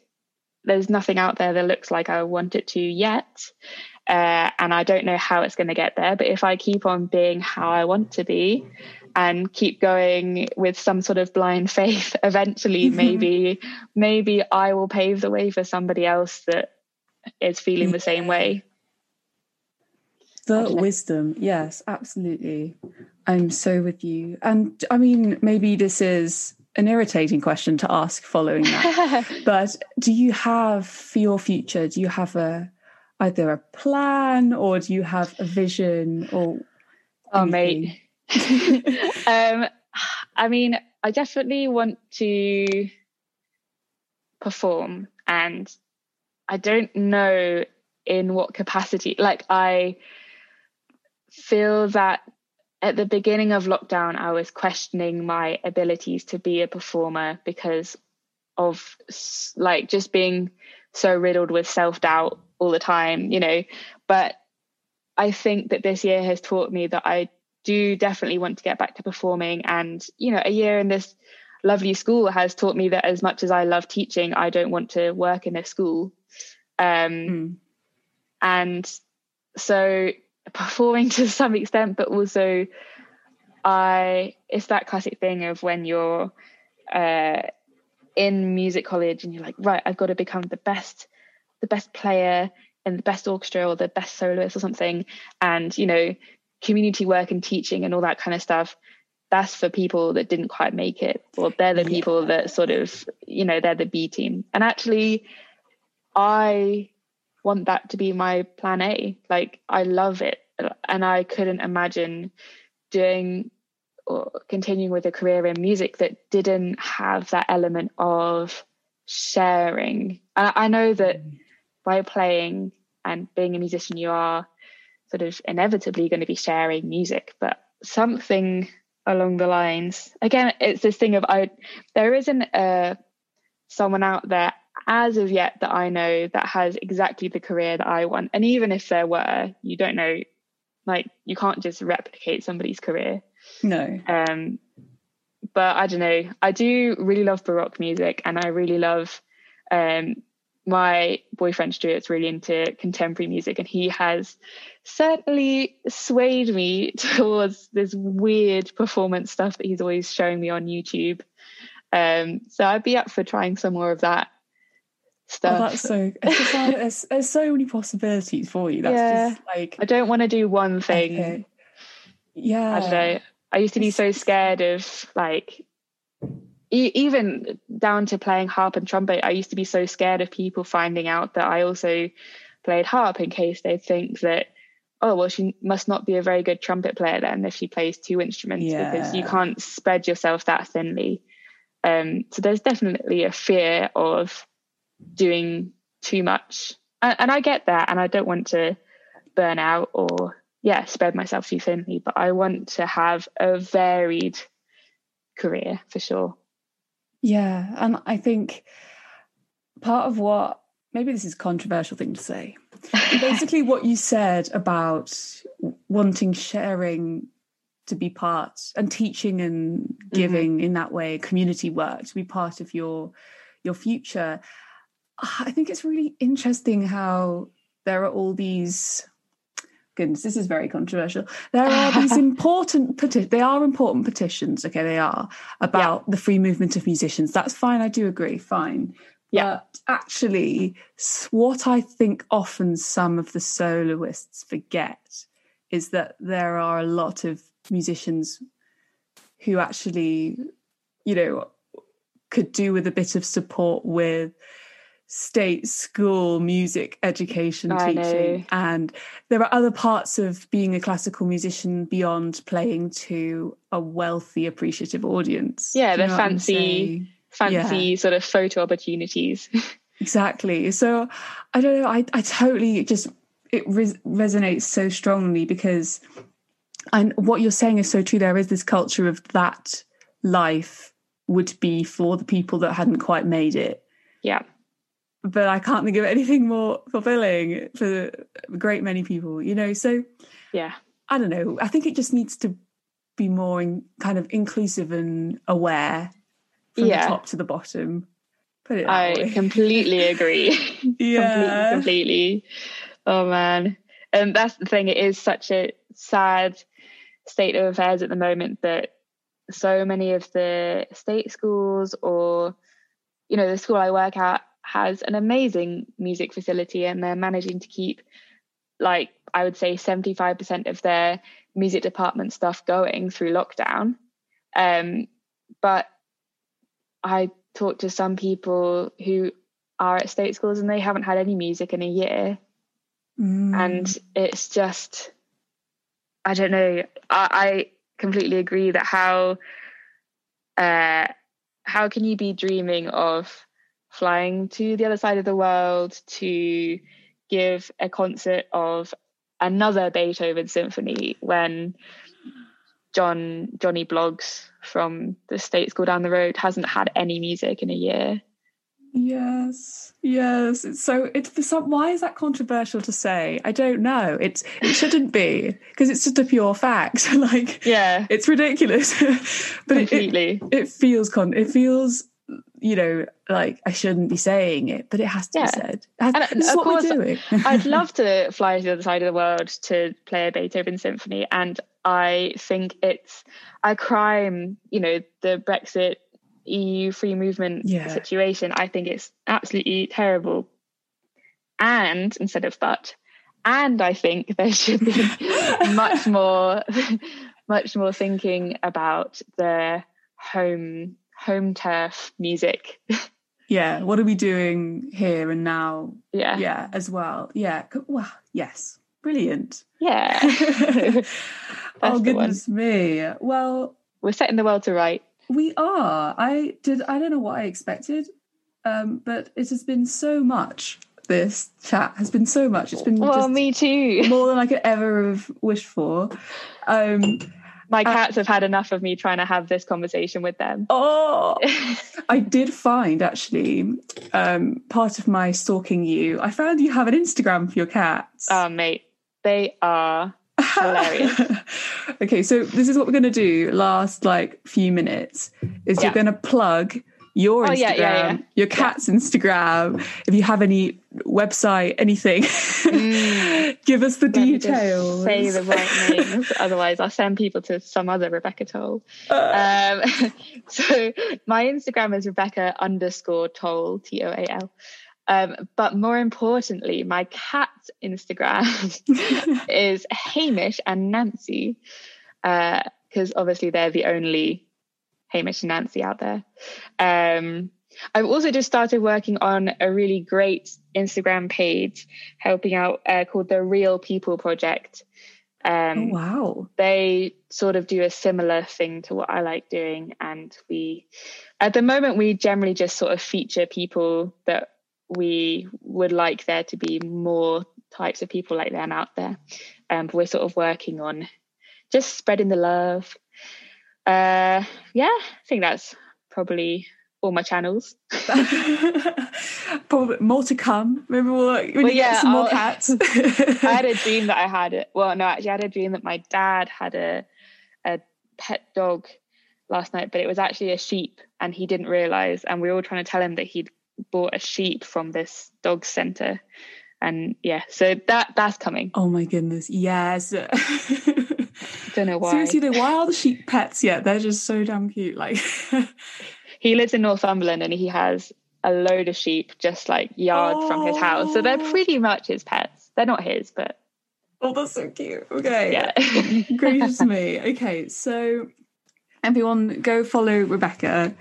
[0.62, 3.50] there's nothing out there that looks like I want it to yet.
[4.06, 6.14] Uh, and I don't know how it's going to get there.
[6.14, 8.66] But if I keep on being how I want to be
[9.16, 12.96] and keep going with some sort of blind faith, eventually mm-hmm.
[12.96, 13.60] maybe
[13.94, 16.72] maybe I will pave the way for somebody else that
[17.40, 18.64] is feeling the same way.
[20.46, 22.76] The wisdom, yes, absolutely.
[23.26, 24.36] I'm so with you.
[24.42, 29.26] And I mean, maybe this is an irritating question to ask following that.
[29.46, 32.70] but do you have for your future, do you have a
[33.20, 36.58] either a plan or do you have a vision or
[37.32, 38.03] oh mate
[39.26, 39.66] um
[40.36, 42.88] i mean i definitely want to
[44.40, 45.74] perform and
[46.48, 47.64] i don't know
[48.06, 49.96] in what capacity like i
[51.30, 52.20] feel that
[52.82, 57.96] at the beginning of lockdown i was questioning my abilities to be a performer because
[58.56, 58.96] of
[59.56, 60.50] like just being
[60.92, 63.62] so riddled with self-doubt all the time, you know.
[64.06, 64.34] But
[65.16, 67.28] I think that this year has taught me that I
[67.64, 69.64] do definitely want to get back to performing.
[69.64, 71.14] And, you know, a year in this
[71.62, 74.90] lovely school has taught me that as much as I love teaching, I don't want
[74.90, 76.12] to work in a school.
[76.78, 77.54] Um, mm.
[78.42, 79.00] And
[79.56, 80.10] so
[80.52, 82.66] performing to some extent, but also
[83.64, 86.30] I, it's that classic thing of when you're
[86.92, 87.42] uh,
[88.14, 91.08] in music college and you're like, right, I've got to become the best
[91.60, 92.50] the best player
[92.84, 95.06] in the best orchestra or the best soloist or something
[95.40, 96.14] and you know
[96.64, 98.76] community work and teaching and all that kind of stuff
[99.30, 103.04] that's for people that didn't quite make it or they're the people that sort of
[103.26, 104.44] you know they're the b team.
[104.52, 105.26] And actually
[106.14, 106.90] i
[107.42, 109.18] want that to be my plan a.
[109.28, 110.38] Like i love it.
[110.88, 112.30] And i couldn't imagine
[112.90, 113.50] doing
[114.06, 118.64] or continuing with a career in music that didn't have that element of
[119.06, 120.20] sharing.
[120.36, 121.38] And i know that mm.
[121.84, 122.72] by playing
[123.04, 124.46] and being a musician, you are
[125.14, 128.68] sort of inevitably going to be sharing music, but something
[129.06, 130.10] along the lines.
[130.20, 131.50] Again, it's this thing of I.
[131.94, 132.98] There isn't a
[133.68, 134.52] someone out there
[134.86, 138.30] as of yet that I know that has exactly the career that I want.
[138.34, 140.18] And even if there were, you don't know.
[140.86, 143.22] Like you can't just replicate somebody's career.
[143.62, 144.00] No.
[144.06, 144.58] Um,
[145.54, 146.30] but I don't know.
[146.42, 149.22] I do really love baroque music, and I really love
[149.70, 150.16] um
[150.66, 154.36] my boyfriend Stuart's really into contemporary music, and he has
[154.84, 161.20] certainly swayed me towards this weird performance stuff that he's always showing me on YouTube.
[161.92, 164.28] Um, so I'd be up for trying some more of that
[165.28, 165.54] stuff.
[165.54, 166.12] Oh, that's so.
[166.22, 168.82] there's, there's, so many possibilities for you.
[168.82, 171.12] That's yeah, just like I don't want to do one thing.
[171.12, 171.46] Okay.
[172.34, 173.18] Yeah, I don't know.
[173.52, 175.64] I used to be so scared of like
[176.74, 180.64] even down to playing harp and trumpet, I used to be so scared of people
[180.64, 182.10] finding out that I also
[182.64, 184.46] played harp in case they think that,
[185.04, 187.98] oh, well, she must not be a very good trumpet player then if she plays
[187.98, 188.90] two instruments yeah.
[188.90, 191.20] because you can't spread yourself that thinly.
[191.84, 194.46] Um, so there's definitely a fear of
[195.12, 198.78] doing too much, and, and I get that, and I don't want to
[199.36, 204.38] burn out or yeah spread myself too thinly, but I want to have a varied
[205.38, 206.34] career for sure.
[207.20, 208.64] Yeah, and I think
[209.82, 210.60] part of what
[210.94, 212.56] maybe this is a controversial thing to say.
[213.20, 215.12] Basically, what you said about
[215.88, 217.28] wanting sharing
[217.86, 220.64] to be part and teaching and giving mm-hmm.
[220.64, 223.12] in that way, community work to be part of your
[223.62, 224.40] your future.
[225.18, 227.48] I think it's really interesting how
[227.84, 229.06] there are all these
[229.94, 231.24] goodness, this is very controversial.
[231.52, 235.28] There are these important peti- they are important petitions, okay, they are
[235.60, 236.12] about yeah.
[236.12, 237.32] the free movement of musicians.
[237.32, 238.94] That's fine, I do agree, fine.
[239.34, 239.60] Yeah.
[239.72, 240.76] But actually,
[241.30, 245.24] what I think often some of the soloists forget
[245.70, 248.40] is that there are a lot of musicians
[249.40, 250.38] who actually,
[251.04, 251.48] you know,
[252.30, 254.32] could do with a bit of support with
[255.06, 258.44] state school music education I teaching know.
[258.50, 258.92] and
[259.28, 265.04] there are other parts of being a classical musician beyond playing to a wealthy appreciative
[265.04, 267.96] audience yeah the fancy fancy yeah.
[267.96, 269.48] sort of photo opportunities.
[270.00, 270.70] Exactly.
[270.70, 271.08] So
[271.54, 273.06] i don't know i, I totally just
[273.52, 276.00] it res- resonates so strongly because
[276.92, 279.84] and what you're saying is so true there is this culture of that
[280.22, 280.92] life
[281.28, 283.82] would be for the people that hadn't quite made it.
[284.22, 284.42] Yeah.
[285.22, 288.10] But i can't think of anything more fulfilling for
[288.52, 289.72] a great many people you know?
[289.72, 290.04] So
[290.52, 290.72] yeah.
[291.08, 292.56] I don't know i think it just needs to
[293.16, 296.10] be more in, kind of inclusive and aware
[296.74, 297.04] from yeah.
[297.04, 298.06] the top to the bottom.
[298.64, 300.50] Put it i completely agree.
[300.98, 301.72] Yeah.
[301.72, 302.44] Completely, completely.
[303.06, 303.76] Oh man.
[304.12, 306.62] And that's the thing it is such a sad
[307.26, 308.94] state of affairs at the moment that
[309.50, 312.54] so many of the state schools or
[313.28, 317.60] you know the school i work at has an amazing music facility and they're managing
[317.60, 318.00] to keep
[318.80, 321.20] like i would say 75% of their
[321.54, 323.96] music department stuff going through lockdown.
[324.56, 325.08] Um,
[325.60, 325.86] but
[327.04, 329.30] i talked to some people who
[329.78, 332.38] are at state schools and they haven't had any music in a year
[333.20, 333.54] mm.
[333.54, 335.12] and it's just
[336.24, 336.82] I don't know.
[337.10, 339.38] I, I completely agree that how
[340.56, 341.06] uh,
[341.62, 343.46] how can you be dreaming of
[343.90, 346.78] flying to the other side of the world to
[347.28, 348.94] give a concert of
[349.40, 351.76] another Beethoven symphony when
[352.94, 357.70] John Johnny Bloggs from the state school down the road hasn't had any music in
[357.70, 358.22] a year.
[358.96, 360.64] Yes, yes.
[360.80, 361.68] So it's for some.
[361.68, 363.40] Why is that controversial to say?
[363.44, 364.16] I don't know.
[364.20, 367.12] It's it shouldn't be because it's just a pure fact.
[367.16, 368.94] like yeah, it's ridiculous.
[369.66, 370.40] but Completely.
[370.42, 371.34] It, it, it feels con.
[371.34, 372.04] It feels
[372.60, 375.46] you know like I shouldn't be saying it, but it has to yeah.
[375.46, 375.86] be said.
[375.98, 377.18] And this is what course, we're doing.
[377.44, 380.78] I'd love to fly to the other side of the world to play a Beethoven
[380.78, 383.24] symphony, and I think it's
[383.62, 384.56] a crime.
[384.70, 385.96] You know, the Brexit
[386.44, 387.88] EU free movement yeah.
[387.88, 390.48] situation, I think it's absolutely terrible.
[391.58, 392.94] And instead of but,
[393.44, 394.92] and I think there should be
[395.74, 396.62] much more,
[397.48, 399.84] much more thinking about the
[400.16, 402.80] home home turf music.
[403.48, 405.94] yeah, what are we doing here and now?
[406.12, 407.30] Yeah, yeah, as well.
[407.34, 409.64] Yeah, well, yes, brilliant.
[409.80, 410.20] Yeah.
[411.82, 413.06] oh goodness me.
[413.20, 415.02] Well, we're setting the world to right.
[415.28, 416.14] We are.
[416.16, 416.82] I did.
[416.82, 418.08] I don't know what I expected,
[418.64, 420.78] um, but it has been so much.
[421.08, 422.72] This chat has been so much.
[422.72, 424.04] It's been well, me too.
[424.08, 426.10] More than I could ever have wished for.
[426.66, 427.18] Um,
[427.68, 430.38] my uh, cats uh, have had enough of me trying to have this conversation with
[430.38, 430.66] them.
[430.70, 431.36] Oh,
[432.08, 433.74] I did find actually
[434.12, 436.20] um, part of my stalking you.
[436.20, 438.28] I found you have an Instagram for your cats.
[438.30, 438.84] Oh, mate,
[439.22, 440.14] they are
[440.54, 441.20] Hilarious.
[442.02, 445.30] okay, so this is what we're going to do last like few minutes
[445.66, 445.84] is yeah.
[445.84, 446.80] you're going to plug
[447.14, 449.80] your oh, Instagram, yeah, yeah, your cat's Instagram.
[450.06, 453.56] If you have any website, anything, mm.
[453.64, 455.04] give us the Let details.
[455.04, 458.82] say the right names, otherwise I'll send people to some other Rebecca Toal.
[459.08, 459.80] Uh.
[459.84, 460.12] Um,
[460.48, 460.92] so
[461.26, 464.50] my Instagram is Rebecca underscore Toal T O A L.
[465.06, 471.56] Um, but more importantly, my cat's Instagram is Hamish and Nancy,
[472.22, 474.46] because uh, obviously they're the only
[475.08, 476.24] Hamish and Nancy out there.
[476.78, 477.50] Um,
[477.94, 481.86] I've also just started working on a really great Instagram page
[482.18, 484.84] helping out uh, called the Real People Project.
[485.44, 486.48] Um, oh, wow.
[486.56, 489.94] They sort of do a similar thing to what I like doing.
[490.00, 490.86] And we,
[491.38, 494.53] at the moment, we generally just sort of feature people that
[494.88, 499.16] we would like there to be more types of people like them out there.
[499.70, 501.08] Um, but we're sort of working on
[501.72, 502.96] just spreading the love.
[503.86, 505.74] Uh, yeah, I think that's
[506.10, 506.66] probably
[507.04, 507.76] all my channels.
[509.68, 510.84] Probably more to come.
[510.88, 512.70] Maybe we'll, when well, you yeah, get some I'll, more cats.
[512.80, 514.70] I had a dream that I had it.
[514.74, 517.04] Well, no, actually, I had a dream that my dad had a
[517.64, 517.80] a
[518.16, 518.86] pet dog
[519.50, 522.24] last night, but it was actually a sheep, and he didn't realize.
[522.24, 523.50] And we were all trying to tell him that he'd
[523.90, 526.20] bought a sheep from this dog center,
[526.80, 528.70] and yeah, so that that's coming.
[528.74, 530.10] Oh my goodness, yes.
[531.74, 532.12] Don't know why.
[532.12, 533.64] Seriously, though, why are the sheep pets?
[533.64, 534.96] Yeah, they're just so damn cute.
[534.96, 535.18] Like
[536.40, 538.12] he lives in Northumberland and he has
[538.44, 540.48] a load of sheep just like yards oh.
[540.48, 541.12] from his house.
[541.12, 542.70] So they're pretty much his pets.
[542.76, 543.58] They're not his, but
[544.24, 545.06] Oh, that's so cute.
[545.10, 545.52] Okay.
[545.52, 545.72] Yeah.
[546.36, 547.20] Gracious me.
[547.20, 548.28] Okay, so
[549.02, 550.94] everyone go follow Rebecca.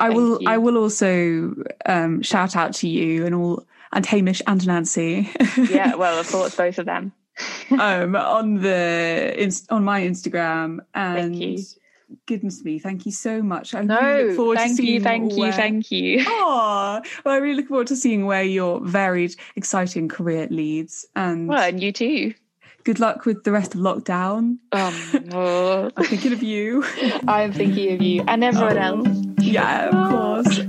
[0.00, 0.40] I will.
[0.46, 1.54] I will also
[1.86, 5.30] um, shout out to you and all and Hamish and Nancy.
[5.56, 7.12] yeah, well, of course, both of them.
[7.70, 11.36] um, on the on my Instagram and
[12.26, 13.74] goodness me, thank you so much.
[13.74, 15.46] I no, really look forward thank to seeing you, thank where...
[15.46, 16.24] you, thank you.
[16.26, 21.06] Oh, well, I really look forward to seeing where your varied, exciting career leads.
[21.14, 22.34] And well, and you too.
[22.84, 24.58] Good luck with the rest of lockdown.
[24.72, 25.90] Um, oh.
[25.96, 26.84] I'm thinking of you.
[27.28, 28.82] I'm thinking of you and everyone oh.
[28.82, 29.27] else.
[29.48, 30.67] Yeah, of course.